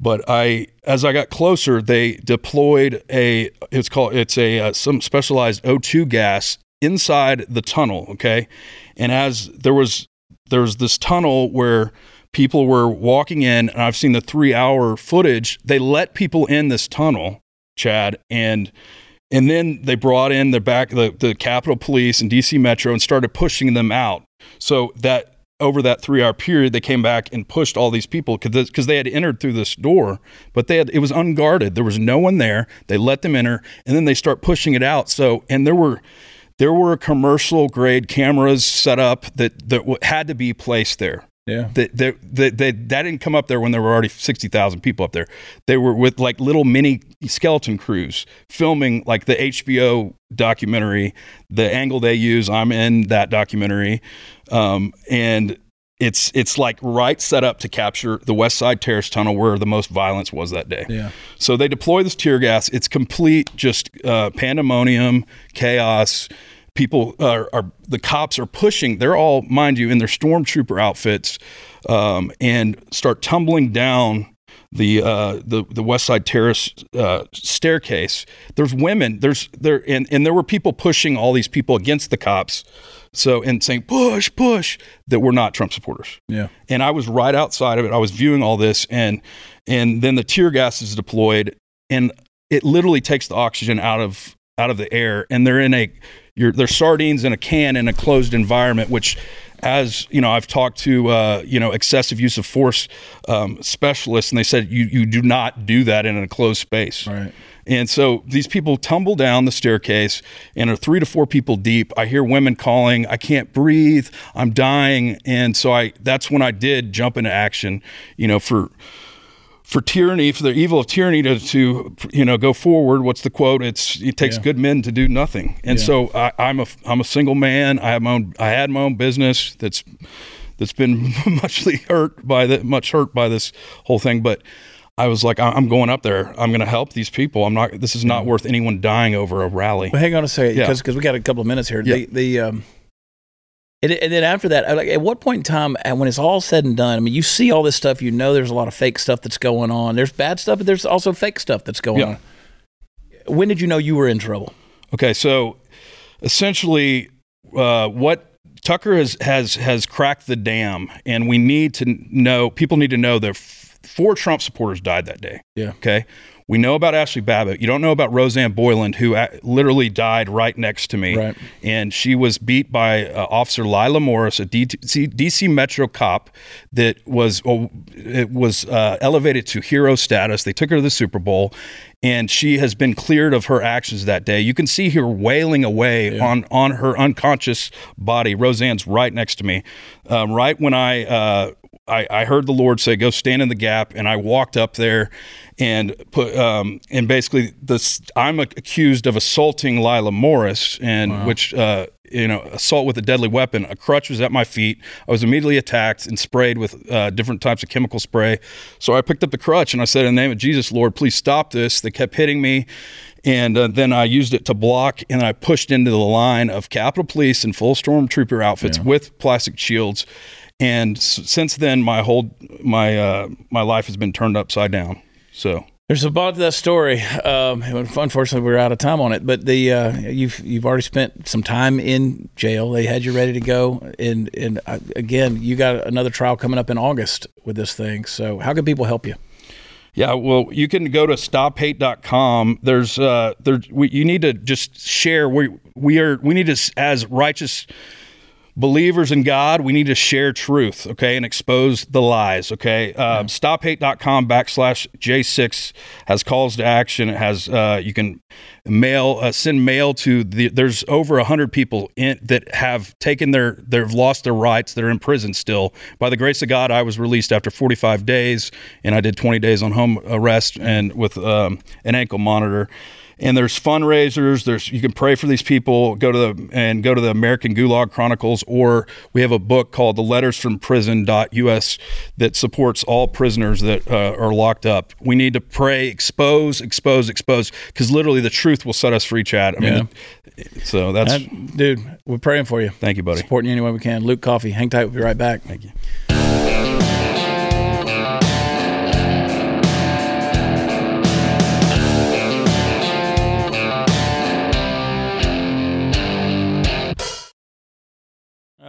[0.00, 5.00] But I, as I got closer, they deployed a it's called it's a uh, some
[5.00, 8.06] specialized O2 gas inside the tunnel.
[8.10, 8.48] Okay,
[8.96, 10.08] and as there was
[10.50, 11.92] there was this tunnel where
[12.32, 15.60] people were walking in, and I've seen the three hour footage.
[15.64, 17.40] They let people in this tunnel,
[17.76, 18.72] Chad, and
[19.32, 23.00] and then they brought in the back the, the Capitol Police and DC Metro and
[23.00, 24.22] started pushing them out.
[24.58, 28.36] So that over that three hour period, they came back and pushed all these people
[28.36, 30.20] because they had entered through this door,
[30.52, 31.74] but they had it was unguarded.
[31.74, 32.66] There was no one there.
[32.88, 35.08] They let them enter, and then they start pushing it out.
[35.08, 36.02] So and there were
[36.58, 41.70] there were commercial grade cameras set up that that had to be placed there Yeah.
[41.74, 44.80] that that that that that didn't come up there when there were already sixty thousand
[44.80, 45.26] people up there.
[45.66, 51.14] They were with like little mini skeleton crews filming like the HBO documentary,
[51.50, 52.48] the angle they use.
[52.48, 54.00] I'm in that documentary,
[54.52, 55.58] um, and
[56.02, 59.66] it's it's like right set up to capture the West Side Terrace Tunnel where the
[59.66, 60.84] most violence was that day.
[60.88, 61.10] Yeah.
[61.38, 62.68] So they deploy this tear gas.
[62.70, 65.24] It's complete, just uh, pandemonium,
[65.54, 66.28] chaos.
[66.74, 68.98] People are, are the cops are pushing.
[68.98, 71.38] They're all, mind you, in their stormtrooper outfits,
[71.88, 74.34] um, and start tumbling down
[74.70, 78.24] the uh, the the West Side Terrace uh, staircase.
[78.56, 79.20] There's women.
[79.20, 82.64] There's there and and there were people pushing all these people against the cops.
[83.12, 86.48] So and saying push push that were not Trump supporters Yeah.
[86.70, 87.92] and I was right outside of it.
[87.92, 89.20] I was viewing all this, and
[89.66, 91.54] and then the tear gas is deployed,
[91.90, 92.10] and
[92.48, 95.92] it literally takes the oxygen out of out of the air, and they're in a
[96.34, 99.18] you're they're sardines in a can in a closed environment, which.
[99.64, 102.88] As you know, I've talked to uh, you know excessive use of force
[103.28, 107.06] um, specialists, and they said you you do not do that in a closed space.
[107.06, 107.32] Right.
[107.66, 110.20] And so these people tumble down the staircase
[110.56, 111.92] and are three to four people deep.
[111.96, 115.18] I hear women calling, I can't breathe, I'm dying.
[115.24, 117.82] And so I that's when I did jump into action,
[118.16, 118.70] you know, for
[119.72, 123.02] for tyranny, for the evil of tyranny to, to you know go forward.
[123.02, 123.62] What's the quote?
[123.62, 124.42] It's it takes Yeah.
[124.42, 125.58] good men to do nothing.
[125.64, 125.84] And Yeah.
[125.84, 127.78] so I, I'm a I'm a single man.
[127.78, 129.82] I have my own I had my own business that's
[130.58, 133.52] that's been muchly hurt by the much hurt by this
[133.84, 134.20] whole thing.
[134.20, 134.42] But
[134.98, 136.28] I was like, I'm going up there.
[136.38, 137.46] I'm going to help these people.
[137.46, 137.80] I'm not.
[137.80, 139.88] This is not worth anyone dying over a rally.
[139.90, 140.70] Well, hang on a second, Yeah.
[140.70, 141.82] because we got a couple of minutes here.
[141.82, 142.64] The the um,
[143.82, 146.40] and, and then after that, like, at what point in time, and when it's all
[146.40, 148.00] said and done, I mean, you see all this stuff.
[148.02, 149.96] You know, there's a lot of fake stuff that's going on.
[149.96, 152.06] There's bad stuff, but there's also fake stuff that's going Yeah.
[152.06, 152.18] on.
[153.26, 154.52] When did you know you were in trouble?
[154.94, 155.56] Okay, so
[156.22, 157.08] essentially,
[157.56, 162.50] uh, what Tucker has has has cracked the dam, and we need to know.
[162.50, 165.40] People need to know that f- four Trump supporters died that day.
[165.56, 165.70] Yeah.
[165.70, 166.04] Okay.
[166.48, 167.60] We know about Ashley Babbitt.
[167.60, 171.16] You don't know about Rosanne Boyland, who literally died right next to me.
[171.16, 171.36] Right.
[171.62, 176.30] And she was beat by uh, Officer Lila Morris, a DC, DC Metro cop
[176.72, 180.42] that was oh, it was uh, elevated to hero status.
[180.42, 181.54] They took her to the Super Bowl,
[182.02, 184.40] and she has been cleared of her actions that day.
[184.40, 188.34] You can see her wailing away on on her unconscious body.
[188.34, 189.62] Rosanne's right next to me.
[190.08, 191.54] Um, right when I.
[191.88, 194.74] I, I heard the Lord say, "Go stand in the gap," and I walked up
[194.74, 195.10] there
[195.58, 198.00] and put um, and basically this.
[198.14, 203.28] I'm accused of assaulting Lila Morris, and which uh, you know, assault with a deadly
[203.28, 203.64] weapon.
[203.68, 204.78] A crutch was at my feet.
[205.08, 208.38] I was immediately attacked and sprayed with uh, different types of chemical spray.
[208.78, 210.94] So I picked up the crutch and I said, "In the name of Jesus, Lord,
[210.94, 212.66] please stop this." They kept hitting me.
[213.24, 216.70] And uh, then I used it to block, and I pushed into the line of
[216.70, 220.06] Capitol Police in full stormtrooper outfits with plastic shields.
[220.62, 225.02] And s- since then, my whole my uh, my life has been turned upside down.
[225.32, 227.00] So There's a lot to that story.
[227.24, 229.26] Um, unfortunately, we're out of time on it.
[229.26, 232.70] But the uh, you've you've already spent some time in jail.
[232.70, 236.58] They had you ready to go, and and uh, again, you got another trial coming
[236.60, 238.04] up in August with this thing.
[238.04, 239.14] So, how can people help you?
[239.94, 242.60] Yeah, well, you can go to stophate.com.
[242.62, 246.72] There's uh there we, you need to just share we we are we need to
[246.76, 247.66] as righteous
[248.56, 252.92] believers in God, we need to share truth, okay, and expose the lies, okay.
[252.94, 255.72] Uh, Stophate.com backslash J6
[256.06, 257.08] has calls to action.
[257.08, 258.20] It has uh, you can
[258.64, 260.48] mail uh, send mail to the.
[260.48, 264.74] There's over a hundred people in that have taken their they've lost their rights.
[264.74, 265.72] They're in prison still.
[265.98, 268.50] By the grace of God, I was released after 45 days,
[268.84, 272.68] and I did 20 days on home arrest and with um, an ankle monitor
[273.18, 276.94] and there's fundraisers there's you can pray for these people go to the and go
[276.94, 281.78] to the american gulag chronicles or we have a book called the letters from prison.us
[282.16, 287.08] that supports all prisoners that uh, are locked up we need to pray expose expose
[287.08, 289.88] expose because literally the truth will set us free chad i mean
[290.64, 292.70] so that's That- dude, we're praying for you.
[292.70, 294.02] thank you buddy Supporting you any way we can.
[294.02, 294.84] Luke Coffee, hang tight.
[294.86, 295.42] We'll be right back.
[295.42, 295.70] thank you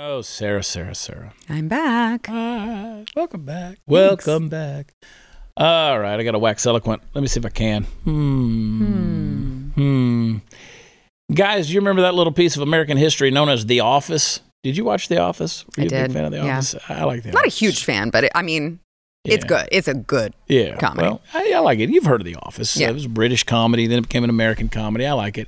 [0.05, 1.33] Oh, Sarah, Sarah, Sarah.
[1.47, 2.27] I'm back.
[2.27, 3.05] Hi.
[3.15, 3.77] Welcome back.
[3.87, 4.93] Welcome back.
[5.55, 7.03] All right, I got to wax eloquent.
[7.13, 7.83] Let me see if I can.
[8.03, 8.83] Hmm.
[8.83, 9.69] Hmm.
[9.69, 10.37] hmm.
[11.33, 14.41] Guys, you remember that little piece of American history known as The Office?
[14.61, 15.63] Did you watch The Office?
[15.67, 16.57] Were I you a big did, fan of The yeah.
[16.57, 16.75] Office?
[16.89, 18.81] I like The Not a huge fan, but it, I mean,
[19.23, 19.47] it's Yeah.
[19.47, 19.69] good.
[19.71, 20.33] It's a good.
[20.49, 21.07] Yeah, comedy.
[21.07, 21.89] Well, I, I like it.
[21.89, 22.75] You've heard of The Office?
[22.75, 22.89] Yeah.
[22.89, 25.05] It was a British comedy, then it became an American comedy.
[25.05, 25.47] I like it.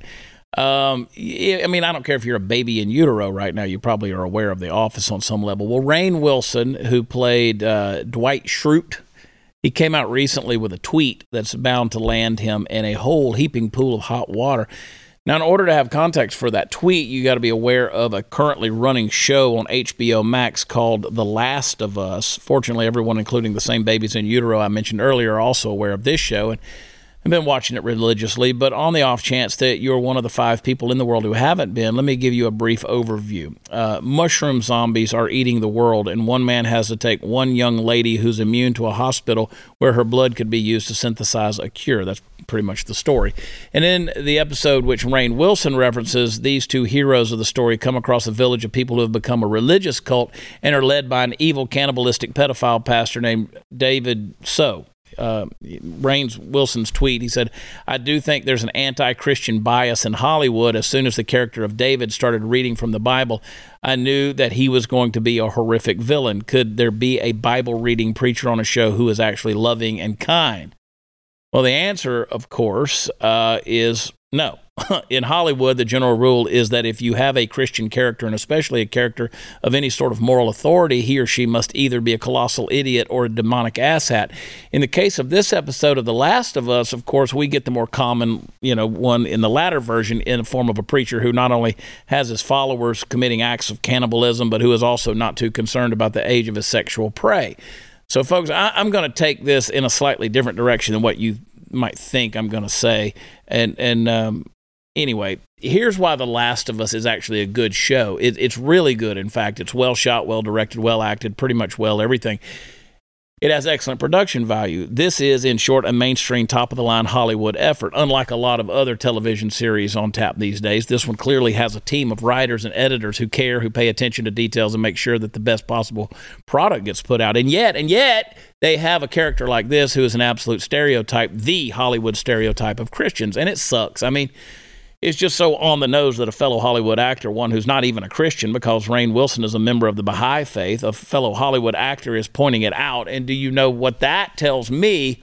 [0.56, 3.64] Um, I mean, I don't care if you're a baby in utero right now.
[3.64, 5.66] You probably are aware of The Office on some level.
[5.66, 9.00] Well, Rainn Wilson, who played uh, Dwight Schrute,
[9.62, 13.32] he came out recently with a tweet that's bound to land him in a whole
[13.32, 14.68] heaping pool of hot water.
[15.26, 18.14] Now, in order to have context for that tweet, you got to be aware of
[18.14, 22.38] a currently running show on HBO Max called The Last of Us.
[22.38, 26.04] Fortunately, everyone, including the same babies in utero I mentioned earlier, are also aware of
[26.04, 26.50] this show.
[26.50, 26.60] And
[27.26, 30.28] I've been watching it religiously, but on the off chance that you're one of the
[30.28, 33.56] five people in the world who haven't been, let me give you a brief overview.
[33.68, 37.78] Uh, mushroom zombies are eating the world, and one man has to take one young
[37.78, 41.68] lady who's immune to a hospital where her blood could be used to synthesize a
[41.68, 42.04] cure.
[42.04, 43.34] That's pretty much the story.
[43.72, 47.96] And in the episode which Rainn Wilson references, these two heroes of the story come
[47.96, 50.30] across a village of people who have become a religious cult
[50.62, 54.86] and are led by an evil cannibalistic pedophile pastor named David So
[55.18, 55.46] uh,
[55.82, 57.22] Rains Wilson's tweet.
[57.22, 57.50] He said,
[57.86, 60.76] I do think there's an anti Christian bias in Hollywood.
[60.76, 63.42] As soon as the character of David started reading from the Bible,
[63.82, 66.42] I knew that he was going to be a horrific villain.
[66.42, 70.18] Could there be a Bible reading preacher on a show who is actually loving and
[70.18, 70.74] kind?
[71.52, 74.58] Well, the answer, of course, uh, is no.
[75.10, 78.82] in Hollywood, the general rule is that if you have a Christian character, and especially
[78.82, 79.30] a character
[79.62, 83.06] of any sort of moral authority, he or she must either be a colossal idiot
[83.08, 84.30] or a demonic asshat.
[84.72, 87.64] In the case of this episode of The Last of Us, of course, we get
[87.64, 90.82] the more common, you know, one in the latter version in the form of a
[90.82, 95.14] preacher who not only has his followers committing acts of cannibalism, but who is also
[95.14, 97.56] not too concerned about the age of his sexual prey.
[98.08, 101.16] So, folks, I, I'm going to take this in a slightly different direction than what
[101.16, 101.38] you
[101.72, 103.14] might think I'm going to say,
[103.48, 104.46] and and um,
[104.96, 108.16] anyway, here's why The Last of Us is actually a good show.
[108.16, 109.16] It, it's really good.
[109.16, 112.40] In fact, it's well shot, well directed, well acted, pretty much well everything.
[113.42, 114.86] It has excellent production value.
[114.90, 117.92] This is, in short, a mainstream, top of the line Hollywood effort.
[117.94, 121.76] Unlike a lot of other television series on tap these days, this one clearly has
[121.76, 124.96] a team of writers and editors who care, who pay attention to details, and make
[124.96, 126.10] sure that the best possible
[126.46, 127.36] product gets put out.
[127.36, 131.30] And yet, and yet, they have a character like this who is an absolute stereotype,
[131.30, 133.36] the Hollywood stereotype of Christians.
[133.36, 134.02] And it sucks.
[134.02, 134.30] I mean,
[135.02, 138.02] it's just so on the nose that a fellow Hollywood actor, one who's not even
[138.02, 141.74] a Christian, because Rainn Wilson is a member of the Baha'i faith, a fellow Hollywood
[141.74, 143.08] actor is pointing it out.
[143.08, 145.22] And do you know what that tells me?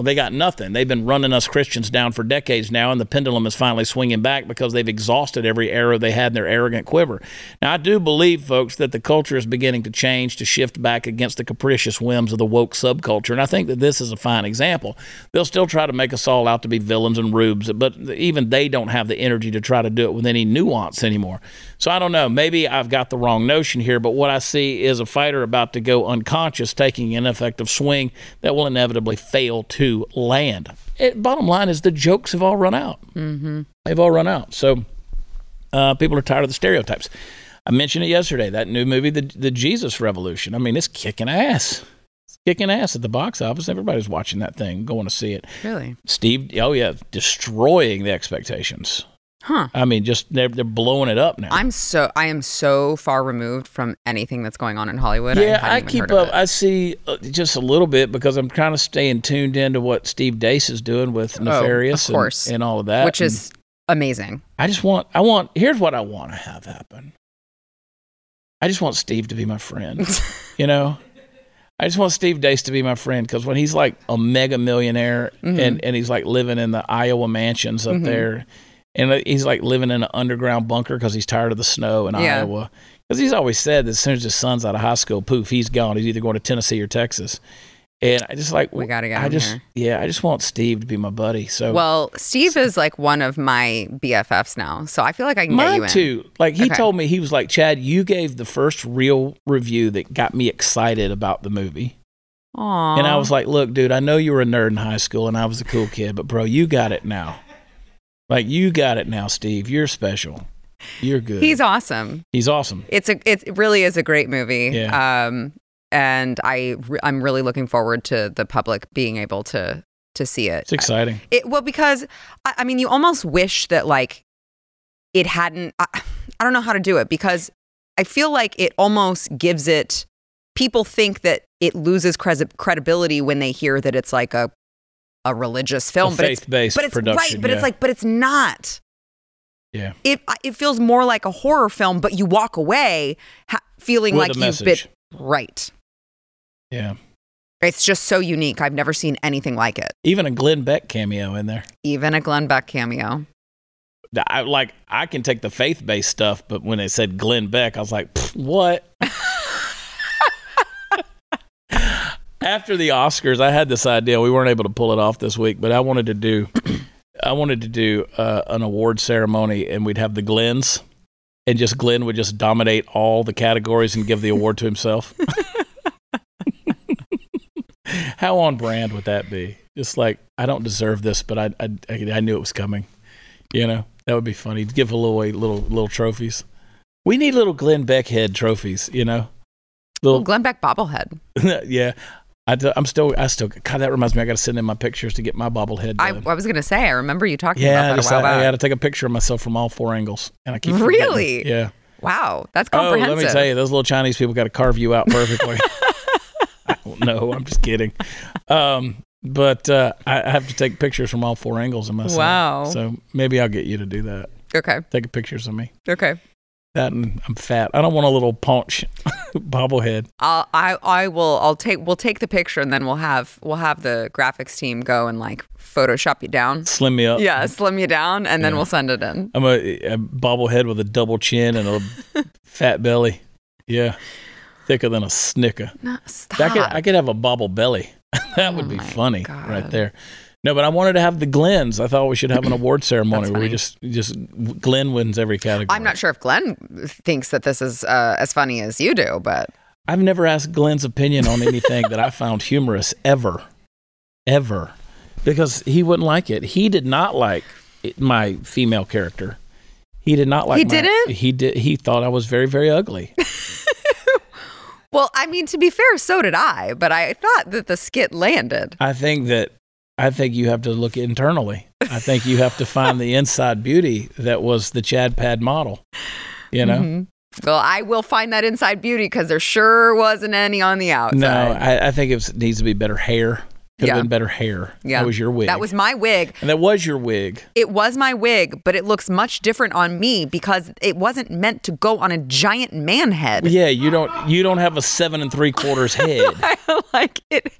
[0.00, 0.72] Well, they got nothing.
[0.72, 4.22] They've been running us Christians down for decades now, and the pendulum is finally swinging
[4.22, 7.20] back because they've exhausted every arrow they had in their arrogant quiver.
[7.60, 11.06] Now, I do believe, folks, that the culture is beginning to change to shift back
[11.06, 14.16] against the capricious whims of the woke subculture, and I think that this is a
[14.16, 14.96] fine example.
[15.32, 18.48] They'll still try to make us all out to be villains and rubes, but even
[18.48, 21.42] they don't have the energy to try to do it with any nuance anymore.
[21.76, 22.30] So I don't know.
[22.30, 25.74] Maybe I've got the wrong notion here, but what I see is a fighter about
[25.74, 30.72] to go unconscious, taking an effective swing that will inevitably fail to land.
[30.98, 33.00] It, bottom line is the jokes have all run out.
[33.14, 33.62] Mm-hmm.
[33.84, 34.54] They've all run out.
[34.54, 34.84] So
[35.72, 37.08] uh, people are tired of the stereotypes.
[37.66, 38.50] I mentioned it yesterday.
[38.50, 40.54] That new movie, the the Jesus Revolution.
[40.54, 41.84] I mean, it's kicking ass.
[42.26, 43.68] It's kicking ass at the box office.
[43.68, 45.46] Everybody's watching that thing, going to see it.
[45.62, 45.96] Really?
[46.06, 49.04] Steve, oh yeah, destroying the expectations.
[49.42, 49.68] Huh.
[49.72, 51.48] I mean, just they're they're blowing it up now.
[51.50, 55.38] I'm so I am so far removed from anything that's going on in Hollywood.
[55.38, 56.28] yeah, hadn't I, keep up.
[56.32, 60.06] I see uh, just a little bit because I'm kind of staying tuned into what
[60.06, 63.06] Steve Deace is doing with Nefarious Oh, and, and all of that.
[63.06, 63.50] which And is
[63.88, 64.42] amazing.
[64.58, 67.14] I just want I want here's what I want to have happen.
[68.60, 70.06] I just want Steve to be my friend.
[70.58, 70.98] you know,
[71.78, 74.58] I just want Steve Deace to be my friend because when he's like a mega
[74.58, 75.58] millionaire Mm-hmm.
[75.58, 78.44] and and he's like living in the Iowa mansions up there,
[78.94, 82.14] and he's like living in an underground bunker because he's tired of the snow in
[82.14, 82.38] Yeah.
[82.40, 82.70] Iowa.
[83.08, 85.50] Because he's always said that as soon as his son's out of high school, poof,
[85.50, 85.96] he's gone.
[85.96, 87.40] He's either going to Tennessee or Texas.
[88.02, 89.62] And I just like We gotta get I him just here.
[89.74, 91.46] yeah, I just want Steve to be my buddy.
[91.48, 95.46] So Well, Steve is like one of my BFFs now, so I feel like I
[95.46, 95.88] can get you Mine in.
[95.90, 96.30] too.
[96.38, 96.74] Like he Okay.
[96.76, 100.48] told me, he was like, Chad, you gave the first real review that got me
[100.48, 101.96] excited about the movie.
[102.56, 102.98] Aww.
[102.98, 105.28] And I was like, look, dude, I know you were a nerd in high school
[105.28, 107.40] and I was a cool kid, but bro, you got it now.
[108.30, 109.68] Like you got it now, Steve.
[109.68, 110.46] You're special.
[111.00, 111.42] You're good.
[111.42, 112.24] he's awesome.
[112.32, 112.84] He's awesome.
[112.88, 114.70] It's a it really is a great movie.
[114.72, 115.26] Yeah.
[115.26, 115.52] Um,
[115.92, 120.62] and I I'm really looking forward to the public being able to to see it.
[120.62, 121.20] It's exciting.
[121.30, 122.06] It well because
[122.44, 124.24] I, I mean you almost wish that like
[125.12, 125.74] it hadn't.
[125.78, 125.86] I,
[126.38, 127.50] I don't know how to do it because
[127.98, 130.06] I feel like it almost gives it.
[130.54, 134.50] People think that it loses credi- credibility when they hear that it's like a
[135.24, 137.54] a religious film, A but it's faith-based but it's production, right, but yeah.
[137.56, 138.80] it's like but it's not.
[139.72, 139.92] Yeah.
[140.02, 143.16] It it feels more like a horror film, but you walk away
[143.48, 144.88] ha- feeling With like you've message.
[145.12, 145.70] been right.
[146.70, 146.94] Yeah.
[147.60, 148.60] It's just so unique.
[148.60, 149.92] I've never seen anything like it.
[150.02, 151.64] Even a Glenn Beck cameo in there.
[151.84, 153.26] Even a Glenn Beck cameo.
[154.26, 157.76] I, like I can take the faith based stuff, but when they said Glenn Beck,
[157.76, 158.88] I was like, what?
[162.42, 164.20] After the Oscars, I had this idea.
[164.20, 166.48] We weren't able to pull it off this week, but I wanted to do,
[167.22, 170.82] I wanted to do uh, an award ceremony, and we'd have the Glens,
[171.46, 175.14] and just Glenn would just dominate all the categories and give the award to himself.
[178.16, 179.58] How on brand would that be?
[179.76, 182.86] Just like I don't deserve this, but I I, I knew it was coming.
[183.52, 184.64] You know, that would be funny.
[184.64, 186.44] Give away little little trophies.
[187.04, 188.88] We need little Glenn Beck head trophies.
[188.92, 189.28] You know,
[190.02, 191.18] little Glenn Beck bobblehead.
[191.66, 191.92] yeah.
[192.50, 194.74] I I'm still I still God that reminds me I got to send in my
[194.74, 196.08] pictures to get my bobblehead I.
[196.08, 198.50] I was gonna say I remember you talking yeah, about that while I, I got
[198.52, 200.88] to take a picture of myself from all four angles, and I keep forgetting.
[200.88, 201.48] Really?
[201.48, 201.70] yeah.
[202.00, 203.18] Wow, that's Oh, comprehensive.
[203.18, 205.58] let me tell you, those little Chinese people got to carve you out perfectly.
[206.66, 207.32] I don't know.
[207.34, 207.92] I'm just kidding.
[208.48, 212.18] Um, but uh, I I have to take pictures from all four angles of myself.
[212.18, 212.64] Wow.
[212.64, 214.30] So maybe I'll get you to do that.
[214.54, 215.70] Okay, Take pictures of me.
[215.88, 216.14] okay.
[216.74, 217.70] That and I'm fat.
[217.74, 218.84] I don't want a little paunch
[219.34, 220.06] bobblehead.
[220.20, 223.56] I'll, I I will I'll take we'll take the picture and then we'll have we'll
[223.56, 226.64] have the graphics team go and like Photoshop you down.
[226.66, 227.18] Slim me up.
[227.20, 228.56] Yeah, slim you down and then Yeah.
[228.56, 229.30] we'll send it in.
[229.34, 233.20] I'm a, a bobblehead with a double chin and a fat belly.
[233.66, 233.96] Yeah,
[234.66, 235.72] thicker than a snicker.
[235.82, 236.52] No, I stop.
[236.52, 237.90] could, I could have a bobble belly.
[238.36, 239.48] that would Oh be funny God.
[239.48, 239.92] right there.
[240.42, 241.80] No, but I wanted to have the Glens.
[241.80, 244.14] I thought we should have an award ceremony where we just just
[244.60, 245.74] Glenn wins every category.
[245.74, 249.20] I'm not sure if Glenn thinks that this is uh, as funny as you do,
[249.22, 249.50] but
[249.86, 253.42] I've never asked Glenn's opinion on anything that I found humorous ever,
[254.26, 254.72] ever,
[255.24, 256.42] because he wouldn't like it.
[256.42, 257.44] He did not like
[257.82, 259.36] it, my female character.
[260.00, 260.58] He did not like.
[260.58, 261.10] He my- didn't?
[261.16, 261.56] He did.
[261.56, 263.14] He thought I was very, very ugly.
[264.92, 268.14] well, I mean to be fair, so did I, but I thought that the skit
[268.14, 268.76] landed.
[268.80, 269.52] I think that.
[270.00, 271.66] I think you have to look internally.
[271.82, 275.80] I think you have to find the inside beauty that was the Chad Pad model.
[276.50, 276.78] You know.
[276.78, 277.06] Mhm.
[277.44, 281.18] Well, I will find that inside beauty because there sure wasn't any on the outside.
[281.20, 283.44] No, I, I think it was- needs to be better hair.
[283.80, 283.94] Could Yeah.
[283.94, 284.74] have been better hair.
[284.84, 285.46] yeah, That was your wig.
[285.48, 286.34] That was my wig.
[286.42, 287.42] and that was your wig.
[287.54, 291.62] It was my wig, but it looks much different on me because it wasn't meant
[291.64, 293.46] to go on a giant man head.
[293.46, 296.22] Yeah, you don't you don't have a seven and three quarters head.
[296.92, 297.52] like it,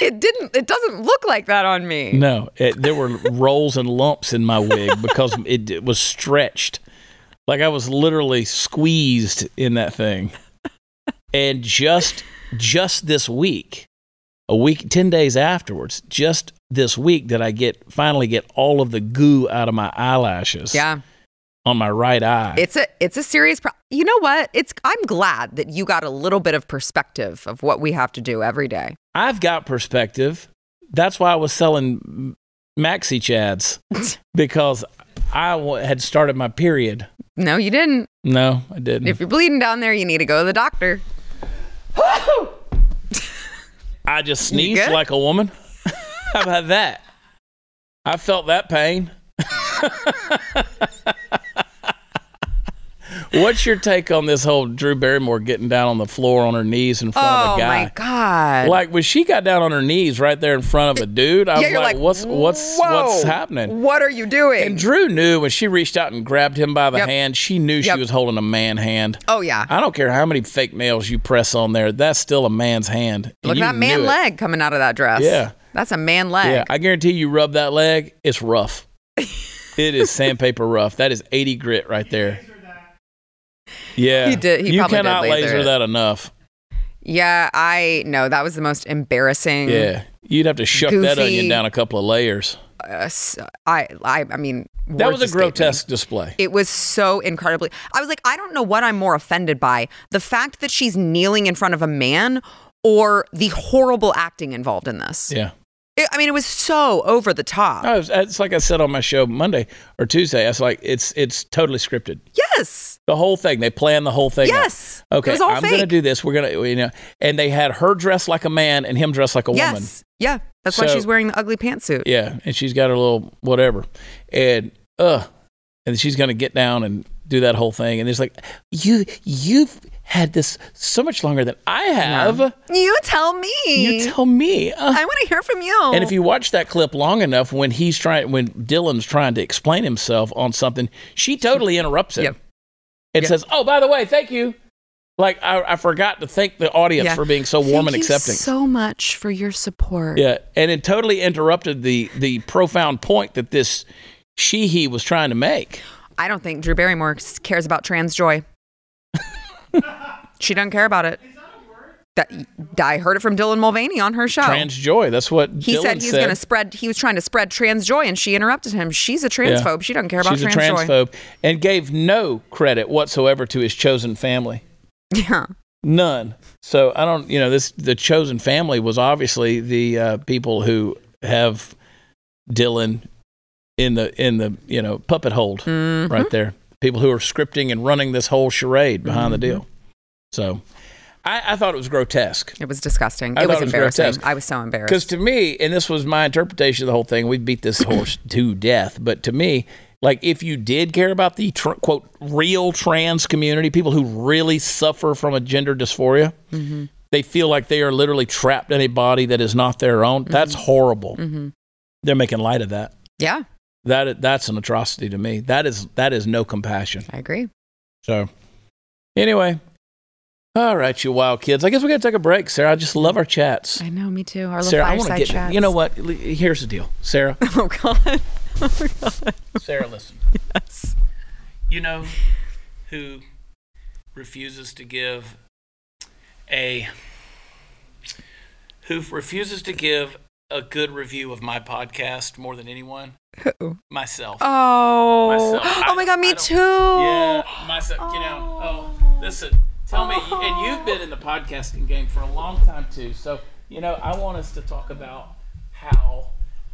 [0.00, 0.56] it didn't.
[0.56, 2.12] It doesn't look like that on me.
[2.12, 6.80] No, it, there were rolls and lumps in my wig because it, it was stretched.
[7.46, 10.32] Like I was literally squeezed in that thing.
[11.34, 12.24] And just
[12.56, 13.86] just this week,
[14.48, 18.90] a week, 10 days afterwards, just this week did I get finally get all of
[18.90, 21.00] the goo out of my eyelashes Yeah,
[21.64, 22.54] on my right eye.
[22.58, 23.60] it's a it's a serious.
[23.60, 24.50] Pro- you know what?
[24.52, 24.72] It's.
[24.84, 28.20] I'm glad that you got a little bit of perspective of what we have to
[28.20, 28.96] do every day.
[29.14, 30.48] I've got perspective.
[30.92, 32.34] That's why I was selling
[32.78, 33.78] maxi chads
[34.34, 34.84] because
[35.32, 37.06] I had started my period.
[37.36, 38.06] No, you didn't.
[38.24, 39.08] No, I didn't.
[39.08, 41.00] If you're bleeding down there, you need to go to the doctor.
[44.06, 45.50] I just sneezed like a woman.
[46.32, 47.02] How about that?
[48.04, 49.10] I felt that pain.
[53.32, 56.64] What's your take on this whole Drew Barrymore getting down on the floor on her
[56.64, 57.64] knees in front of Oh a guy?
[57.80, 58.68] Oh my god!
[58.68, 61.48] Like when she got down on her knees right there in front of a dude,
[61.48, 64.62] I yeah, was like, like, "What's what's what's happening?" What are you doing?
[64.62, 67.08] And Drew knew when she reached out and grabbed him by the Yep.
[67.08, 67.94] hand, she knew Yep.
[67.94, 69.18] she was holding a man hand.
[69.28, 72.46] oh yeah, I don't care how many fake nails you press on there, that's still
[72.46, 73.34] a man's hand.
[73.42, 74.08] Look at that man knew it.
[74.08, 75.22] leg coming out of that dress.
[75.22, 75.52] Yeah.
[75.72, 76.46] that's a man leg.
[76.52, 78.86] Yeah, I guarantee you rub that leg, it's rough.
[79.16, 80.96] it is sandpaper rough.
[80.96, 82.40] That is 80 grit right there.
[83.96, 84.28] Yeah.
[84.28, 86.32] He did- he you probably did cannot laser laser that enough.
[87.02, 89.68] Yeah, I know that was the most embarrassing.
[89.68, 90.02] Yeah.
[90.28, 92.56] You'd have to shuck that onion down a couple of layers.
[92.82, 93.08] uh,
[93.66, 95.30] I, I, I mean, That was a me.
[95.32, 96.34] grotesque display.
[96.38, 97.70] It was so incredibly.
[97.94, 100.96] I was like, I don't know what I'm more offended by the fact that she's
[100.96, 102.42] kneeling in front of a man
[102.82, 105.32] or the horrible acting involved in this.
[105.34, 105.50] Yeah.
[105.96, 107.84] It- I mean, it was so over the top.
[107.84, 109.66] No, it's, it's like I said on my show Monday
[109.98, 110.44] or Tuesday.
[110.44, 112.20] I was like, it's it's totally scripted.
[112.34, 112.98] yes.
[113.06, 113.60] The whole thing.
[113.60, 114.50] They planned the whole thing.
[114.50, 114.54] out.
[114.54, 115.04] Yes.
[115.12, 116.24] Okay, was all I'm gonna do this.
[116.24, 116.90] We're gonna, you know,
[117.20, 119.82] and they had her dressed like a man and him dressed like a woman.
[120.18, 120.38] Yeah.
[120.64, 122.02] That's why she's wearing the ugly pantsuit.
[122.06, 123.84] Yeah, and she's got her little whatever,
[124.32, 125.22] and uh,
[125.86, 128.34] and she's gonna get down and do that whole thing, and it's like
[128.72, 132.52] you you've had this so much longer than I have.
[132.72, 133.52] You tell me.
[133.66, 134.72] You tell me.
[134.72, 135.90] Uh, I want to hear from you.
[135.94, 139.42] and if you watch that clip long enough, when he's trying, when Dylan's trying to
[139.42, 142.24] explain himself on something, she totally interrupts him.
[142.24, 142.36] Yep.
[143.14, 143.28] It Yep.
[143.28, 144.54] says, "Oh, by the way, thank you."
[145.18, 147.14] Like I, I forgot to thank the audience Yeah.
[147.14, 148.34] for being so warm Thank and you accepting.
[148.34, 150.18] so much for your support.
[150.18, 153.84] Yeah, and it totally interrupted the the profound point that this
[154.36, 155.80] she he was trying to make.
[156.18, 158.44] I don't think Drew Barrymore cares about trans joy.
[160.40, 161.20] she doesn't care about it.
[162.16, 162.32] That
[162.80, 164.40] I heard it from Dylan Mulvaney on her show.
[164.42, 165.10] Trans joy.
[165.10, 166.72] That's what he Dylan said he was going to spread.
[166.72, 168.90] He was trying to spread trans joy, and she interrupted him.
[168.90, 169.82] She's a transphobe.
[169.82, 170.86] She doesn't care about She's a trans joy.
[170.86, 171.12] transphobe
[171.42, 174.62] and gave no credit whatsoever to his chosen family.
[175.14, 175.44] Yeah,
[175.84, 176.34] None.
[176.62, 177.28] So I don't.
[177.28, 181.76] You know, this the chosen family was obviously the uh, people who have
[182.50, 183.02] Dylan
[183.76, 186.10] in the in the you know puppet hold Mhm.
[186.10, 186.54] right there.
[186.80, 189.58] People who are scripting and running this whole charade behind the Mm-hmm.
[189.60, 189.66] deal.
[190.32, 190.60] So
[191.24, 192.54] I, I thought it was grotesque.
[192.60, 193.36] it was disgusting.
[193.38, 194.22] I it was thought it was embarrassing.
[194.24, 194.90] I was so embarrassed.
[194.90, 197.82] Because to me, and this was my interpretation of the whole thing, we beat this
[197.82, 198.98] horse to death.
[199.00, 199.66] But to me,
[200.02, 204.58] like if you did care about the tr- quote real trans community, people who really
[204.58, 206.84] suffer from a gender dysphoria, Mm-hmm.
[207.12, 210.24] they feel like they are literally trapped in a body that is not their own.
[210.24, 211.16] That's horrible.
[211.16, 211.52] Mhm.
[212.02, 212.92] They're making light of that.
[213.18, 213.44] yeah,
[213.86, 215.40] That that's an atrocity to me.
[215.40, 217.04] That is that is no compassion.
[217.10, 217.48] I agree.
[218.04, 218.28] So
[219.16, 219.58] Anyway,
[220.54, 221.64] all right, you wild kids.
[221.64, 222.72] I guess we got to take a break, Sara.
[222.72, 223.80] I just love our chats.
[223.80, 224.44] I know, me too.
[224.46, 225.32] Our little Sara, I want to fireside get.
[225.32, 225.54] chats.
[225.54, 225.92] You know what?
[225.94, 227.36] Here's the deal, Sara.
[227.56, 228.20] Oh God.
[228.60, 229.34] Oh God.
[229.58, 230.16] Sara, listen.
[230.54, 230.96] Yes.
[231.70, 232.04] You know
[232.88, 233.20] who
[234.14, 235.36] refuses to give
[236.50, 236.88] a
[238.82, 240.16] who refuses to give
[240.50, 243.14] a good review of my podcast more than anyone?
[243.42, 243.78] Who?
[243.90, 244.38] Myself.
[244.40, 245.28] Oh.
[245.28, 245.62] Myself.
[245.64, 246.54] I- oh my God, me too.
[246.54, 248.12] Yeah, myself.
[248.12, 248.60] You know.
[248.62, 249.56] Oh, listen.
[249.86, 250.40] Tell me, oh.
[250.42, 253.12] and you've been in the podcasting game for a long time too.
[253.12, 255.34] So you know, I want us to talk about
[255.70, 256.30] how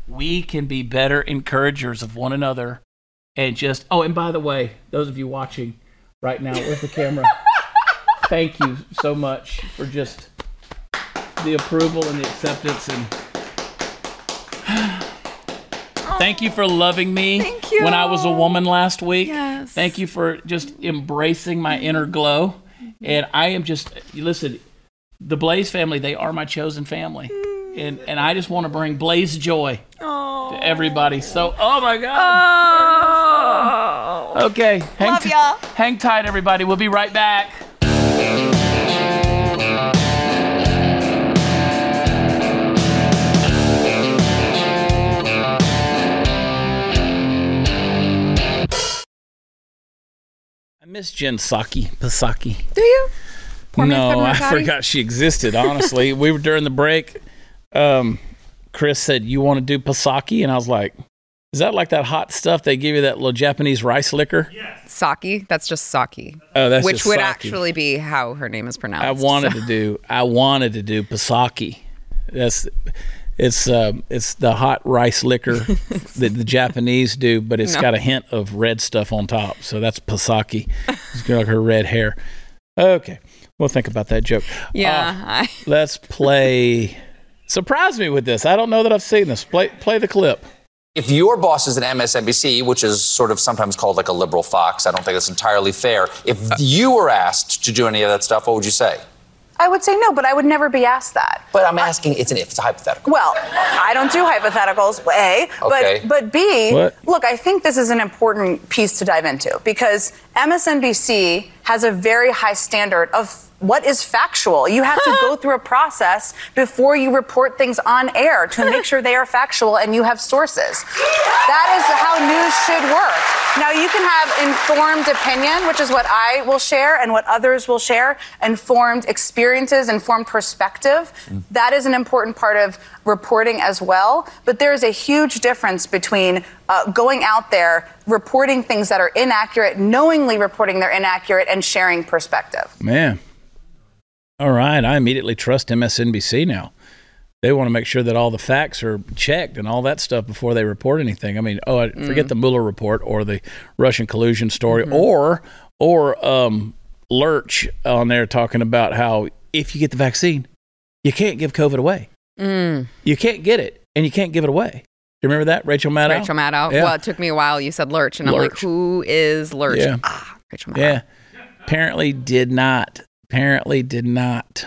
[0.08, 2.80] we can be better encouragers of one another,
[3.36, 3.86] and just.
[3.90, 5.78] Oh, and by the way, those of you watching
[6.20, 7.24] right now with the camera,
[8.26, 10.28] thank you so much for just
[11.44, 13.21] the approval and the acceptance and.
[16.22, 17.82] Thank you for loving me Thank you.
[17.82, 19.26] when I was a woman last week.
[19.26, 19.72] Yes.
[19.72, 22.54] Thank you for just embracing my inner glow.
[23.00, 24.60] And I am just listen,
[25.20, 27.28] the Blaze family, they are my chosen family.
[27.28, 27.76] Mm.
[27.76, 31.22] And and I just want to bring Blaze joy to everybody.
[31.22, 32.12] So oh my God.
[34.36, 34.46] Oh.
[34.46, 34.78] Okay.
[34.98, 35.56] Hang Love ti- ya.
[35.74, 36.62] Hang tight, everybody.
[36.62, 37.50] We'll be right back.
[50.92, 51.90] Miss Jen Psaki.
[51.96, 52.62] Pasaki.
[52.74, 53.08] Do you?
[53.72, 55.54] Pour me a no, I forgot she existed.
[55.54, 57.16] Honestly, we were during the break.
[57.74, 58.18] Um,
[58.72, 60.94] Chris said, "You want to do Pasaki?" And I was like,
[61.54, 64.52] "Is that like that hot stuff they give you that little Japanese rice liquor?"
[64.86, 65.46] Saki.
[65.48, 66.36] That's just Saki.
[66.54, 67.24] Oh, that's which just would sake.
[67.24, 69.06] actually be how her name is pronounced.
[69.06, 69.98] I wanted so- to do.
[70.10, 71.78] I wanted to do Pasaki.
[72.30, 72.68] That's
[73.38, 75.54] it's um it's the hot rice liquor
[76.16, 77.80] that the Japanese do, but it's No.
[77.80, 79.62] got a hint of red stuff on top.
[79.62, 80.68] So that's Pasaki.
[80.88, 82.16] It's got like her red hair.
[82.78, 83.18] Okay,
[83.58, 84.44] we'll think about that joke.
[84.72, 84.90] Yeah.
[85.08, 86.96] Uh, I, let's play.
[87.48, 88.46] Surprise me with this.
[88.46, 89.44] I don't know that I've seen this.
[89.44, 90.44] Play play the clip.
[90.94, 94.42] If your boss is at MSNBC, which is sort of sometimes called like a liberal
[94.42, 96.06] fox, I don't think that's entirely fair.
[96.26, 99.00] If you were asked to do any of that stuff, what would you say?
[99.62, 101.46] I would say no, but I would never be asked that.
[101.52, 103.12] But I'm asking, it's an if, it's a hypothetical.
[103.12, 105.48] Well, I don't do hypotheticals, A.
[105.64, 106.00] Okay.
[106.02, 106.96] But but B, What?
[107.06, 111.90] look, I think this is an important piece to dive into because MSNBC has a
[111.90, 114.68] very high standard of what is factual.
[114.68, 118.84] You have to go through a process before you report things on air to make
[118.84, 120.84] sure they are factual and you have sources.
[121.48, 123.42] That is how news should work.
[123.58, 127.68] Now, you can have informed opinion, which is what I will share and what others
[127.68, 131.12] will share, informed experiences, informed perspective.
[131.50, 134.28] That is an important part of reporting as well.
[134.44, 139.12] But there is a huge difference between uh, going out there, reporting things that are
[139.14, 142.74] inaccurate, knowingly reporting they're inaccurate, and sharing perspective.
[142.80, 143.18] Man.
[144.38, 144.84] All right.
[144.84, 146.72] I immediately trust MSNBC now.
[147.42, 150.26] They want to make sure that all the facts are checked and all that stuff
[150.26, 151.36] before they report anything.
[151.36, 153.40] I mean, oh, I forget the Mueller report or the
[153.76, 155.42] Russian collusion story or
[155.80, 156.74] or um,
[157.10, 160.46] Lurch on there talking about how if you get the vaccine,
[161.02, 162.10] you can't give COVID away.
[162.38, 164.84] mm, You can't get it and you can't give it away.
[165.20, 166.20] You remember that, Rachel Maddow?
[166.20, 166.70] Rachel Maddow.
[166.72, 166.84] Yeah.
[166.84, 167.60] Well, it took me a while.
[167.60, 169.78] You said Lurch, and I'm like, who is Lurch?
[169.80, 169.96] Yeah.
[170.04, 170.78] Ah, Rachel Maddow.
[170.78, 171.02] Yeah.
[171.66, 173.00] Apparently did not.
[173.24, 174.66] Apparently did not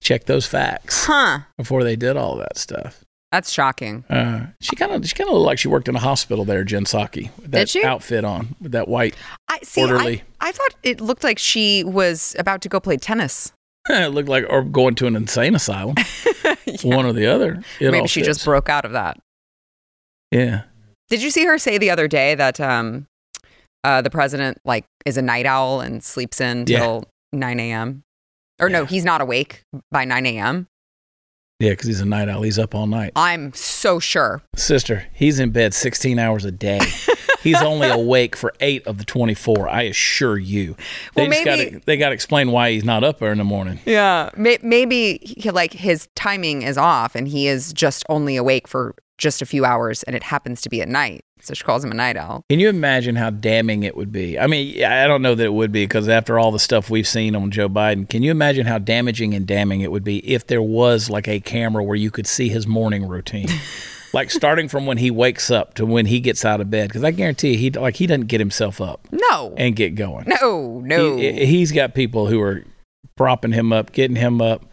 [0.00, 1.40] check those facts Huh.
[1.58, 3.04] before they did all that stuff.
[3.32, 4.04] That's shocking.
[4.08, 6.62] Uh, she kind of she kind of looked like she worked in a hospital there,
[6.62, 7.84] Jen Psaki, with that Did she?
[7.84, 9.16] outfit on with that white.
[9.48, 9.82] I see.
[9.82, 10.22] Orderly.
[10.40, 13.52] I, I thought it looked like she was about to go play tennis.
[13.88, 15.96] it looked like or going to an insane asylum,
[16.84, 17.60] one or the other.
[17.80, 18.28] It Maybe she fits.
[18.28, 19.18] just broke out of that.
[20.30, 20.62] Yeah.
[21.10, 23.06] Did you see her say the other day that um,
[23.84, 26.78] uh, the president like is a night owl and sleeps in Yeah.
[26.80, 28.02] till 9 a.m.
[28.60, 30.68] Or no, he's not awake by 9 a.m.
[31.60, 32.42] Yeah, because he's a night owl.
[32.42, 33.12] He's up all night.
[33.14, 34.42] I'm so sure.
[34.56, 36.80] Sister, he's in bed 16 hours a day.
[37.42, 39.68] he's only awake for eight of the 24.
[39.68, 40.74] I assure you.
[41.14, 43.38] They Well, just maybe- got they got to explain why he's not up there in
[43.38, 43.78] the morning.
[43.86, 48.66] Yeah, May- maybe he, like his timing is off and he is just only awake
[48.66, 51.24] for just a few hours and it happens to be at night.
[51.40, 52.42] So she calls him a night owl.
[52.48, 54.38] Can you imagine how damning it would be?
[54.38, 57.06] I mean, I don't know that it would be because after all the stuff we've
[57.06, 60.46] seen on Joe Biden, can you imagine how damaging and damning it would be if
[60.46, 63.48] there was like a camera where you could see his morning routine?
[64.14, 67.04] like starting from when he wakes up to when he gets out of bed because
[67.04, 69.52] I guarantee you, he like he doesn't get himself up No.
[69.58, 70.26] and get going.
[70.40, 71.16] no, no.
[71.18, 72.64] He, he's got people who are
[73.16, 74.64] propping him up, getting him up,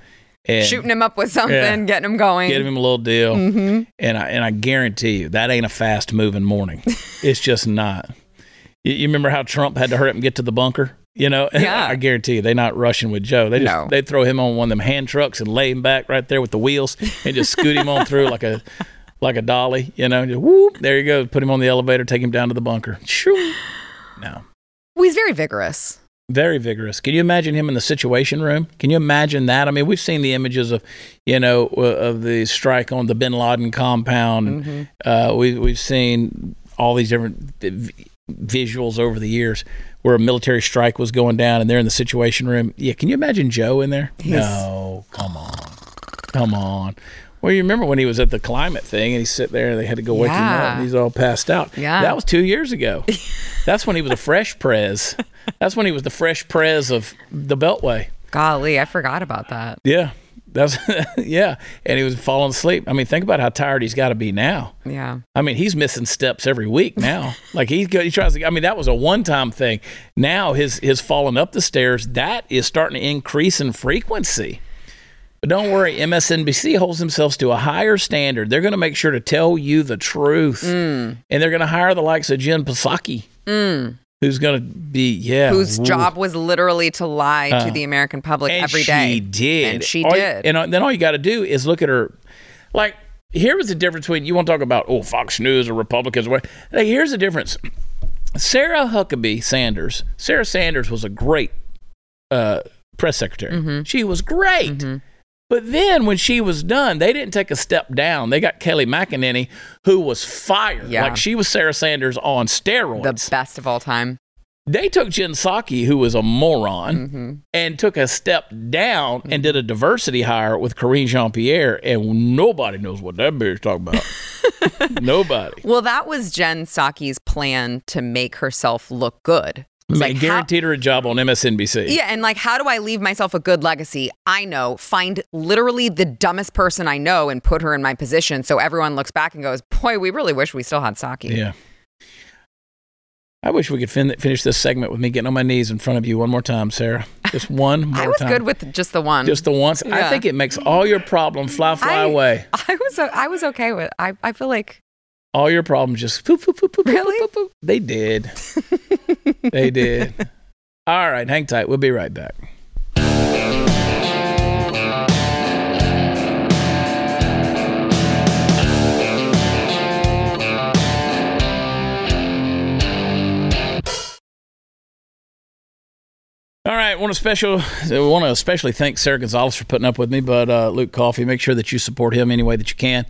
[0.45, 1.75] and Shooting him up with something, Yeah.
[1.85, 2.49] getting him going.
[2.49, 3.83] Get him a little deal, Mm-hmm.
[3.99, 6.81] and I and I guarantee you that ain't a fast moving morning.
[7.23, 8.09] it's just not.
[8.83, 10.97] You, you remember how Trump had to hurry up and get to the bunker?
[11.13, 11.87] You know, Yeah.
[11.89, 13.49] I guarantee you, they're not rushing with Joe.
[13.49, 13.87] They just No.
[13.89, 16.41] they throw him on one of them hand trucks and lay him back right there
[16.41, 18.61] with the wheels and just scoot him on through like a
[19.21, 19.91] like a dolly.
[19.95, 21.25] You know, just whoop, there you go.
[21.27, 22.97] Put him on the elevator, take him down to the bunker.
[23.05, 23.53] Shoo.
[24.21, 24.41] No,
[24.95, 25.99] Well, he's very vigorous.
[26.29, 26.99] Very vigorous.
[26.99, 28.67] Can you imagine him in the Situation Room?
[28.79, 29.67] Can you imagine that?
[29.67, 30.83] I mean, we've seen the images of
[31.25, 34.63] you know uh, of the strike on the Bin Laden compound.
[34.65, 34.83] Mm-hmm.
[35.05, 37.91] Uh, we we've seen all these different v-
[38.31, 39.65] visuals over the years
[40.01, 42.73] where a military strike was going down and they're in the situation room.
[42.77, 44.11] Yeah, can you imagine Joe in there?
[44.25, 45.53] no, come on.
[46.33, 46.95] Come on.
[47.41, 49.79] Well, you remember when he was at the climate thing and he sit there and
[49.79, 51.75] they had to go wake him up and he's all passed out.
[51.77, 52.01] Yeah.
[52.01, 53.03] That was two years ago.
[53.65, 55.15] That's when he was a fresh prez.
[55.59, 58.09] That's when he was the fresh prez of the Beltway.
[58.29, 59.79] Golly, I forgot about that.
[59.83, 60.11] Yeah.
[60.53, 60.77] That's
[61.17, 61.55] yeah.
[61.85, 62.83] And he was falling asleep.
[62.87, 64.73] I mean, think about how tired he's got to be now.
[64.85, 65.19] Yeah.
[65.33, 67.35] I mean, he's missing steps every week now.
[67.53, 68.45] like he he tries to.
[68.45, 69.79] I mean, that was a one time thing.
[70.15, 74.61] Now his his falling up the stairs that is starting to increase in frequency.
[75.41, 78.49] But don't worry, MSNBC holds themselves to a higher standard.
[78.51, 81.95] They're going to make sure to tell you the truth, and they're going to hire
[81.95, 83.23] the likes of Jen Psaki,
[84.21, 85.85] who's going to be yeah, Whose woo.
[85.85, 89.13] job was literally to lie Uh, to the American public and every day.
[89.15, 89.73] She did.
[89.75, 90.45] And she All you- did.
[90.45, 92.13] and uh, then all you got to do is look at her.
[92.73, 92.95] Like,
[93.31, 96.27] here was the difference between you want to talk about oh Fox News or Republicans.
[96.27, 96.45] Or what?
[96.71, 97.57] Like, here's the difference.
[98.37, 100.03] Sarah Huckabee Sanders.
[100.17, 101.49] Sarah Sanders was a great
[102.29, 102.59] uh,
[102.97, 103.53] press secretary.
[103.53, 103.83] Mm-hmm.
[103.83, 104.83] She was great.
[105.51, 108.29] But then when she was done, they didn't take a step down.
[108.29, 109.49] They got Kayleigh McEnany,
[109.83, 110.87] who was fired.
[110.89, 111.03] Yeah.
[111.03, 114.17] Like she was Sarah Sanders on steroids the best of all time.
[114.65, 117.31] they took Jen Psaki, who was a moron, Mm-hmm.
[117.53, 122.35] and took a step down and did a diversity hire with Karine Jean Pierre, and
[122.37, 124.05] nobody knows what that bitch talking about.
[125.01, 125.61] nobody.
[125.65, 129.65] Well, that was Jen Psaki's plan to make herself look good.
[129.91, 131.93] Was Like, like, how- guaranteed her a job on MSNBC.
[131.95, 134.09] yeah, and like, how do I leave myself a good legacy?
[134.25, 138.41] I know, find literally the dumbest person I know and put her in my position
[138.43, 141.35] so everyone looks back and goes, boy, we really wish we still had Psaki.
[141.35, 141.51] Yeah.
[143.43, 145.79] I wish we could fin- finish this segment with me getting on my knees in
[145.79, 147.07] front of you one more time, Sara.
[147.31, 148.29] Just one more I was time.
[148.29, 149.25] good with just the one.
[149.25, 149.81] just the once.
[149.81, 152.45] I think it makes all your problems fly, fly I- away.
[152.53, 153.89] I was I was okay with.
[153.97, 154.79] I I feel like
[155.33, 157.19] All your problems just poop, poop, poop, poop, poop, Really?
[157.21, 157.51] poop, poop.
[157.61, 158.29] They did.
[159.43, 160.13] they did.
[160.85, 161.69] All right, hang tight.
[161.69, 162.35] We'll be right back.
[176.63, 180.11] All right, want to special want to especially thank Sara Gonzales for putting up with
[180.11, 182.75] me, but uh, Luke Coffee, make sure that you support him any way that you
[182.75, 183.05] can,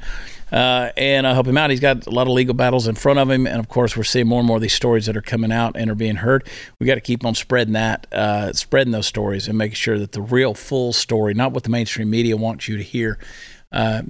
[0.52, 1.70] uh, and uh, help him out.
[1.70, 4.04] He's got a lot of legal battles in front of him, and of course, we're
[4.04, 6.48] seeing more and more of these stories that are coming out and are being heard.
[6.80, 10.12] We got to keep on spreading that, uh, spreading those stories, and making sure that
[10.12, 13.18] the real full story, not what the mainstream media wants you to hear.
[13.72, 14.02] Uh,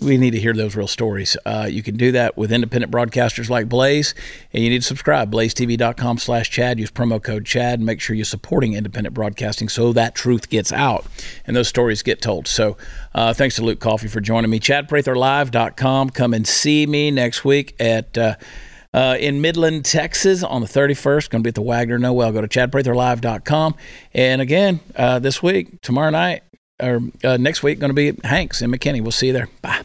[0.00, 1.36] we need to hear those real stories.
[1.46, 4.14] Uh, you can do that with independent broadcasters like Blaze,
[4.52, 5.32] and you need to subscribe.
[5.32, 6.80] BlazeTV.com slash Chad.
[6.80, 11.06] Use promo code Chad make sure you're supporting independent broadcasting so that truth gets out
[11.46, 12.48] and those stories get told.
[12.48, 12.76] So
[13.14, 14.58] uh, thanks to Luke Coffee for joining me.
[14.58, 16.10] ChadPratherLive.com.
[16.10, 18.16] Come and see me next week at...
[18.18, 18.34] Uh,
[18.92, 21.28] uh, in Midland, Texas on the 31st.
[21.28, 22.30] Going to be at the Wagner Noel.
[22.30, 23.74] Go to chadpratherlive.com.
[24.12, 26.44] And again, uh, this week, tomorrow night,
[26.82, 29.00] or uh, next week, going to be Hanks and McKinney.
[29.00, 29.48] We'll see you there.
[29.62, 29.82] Bye.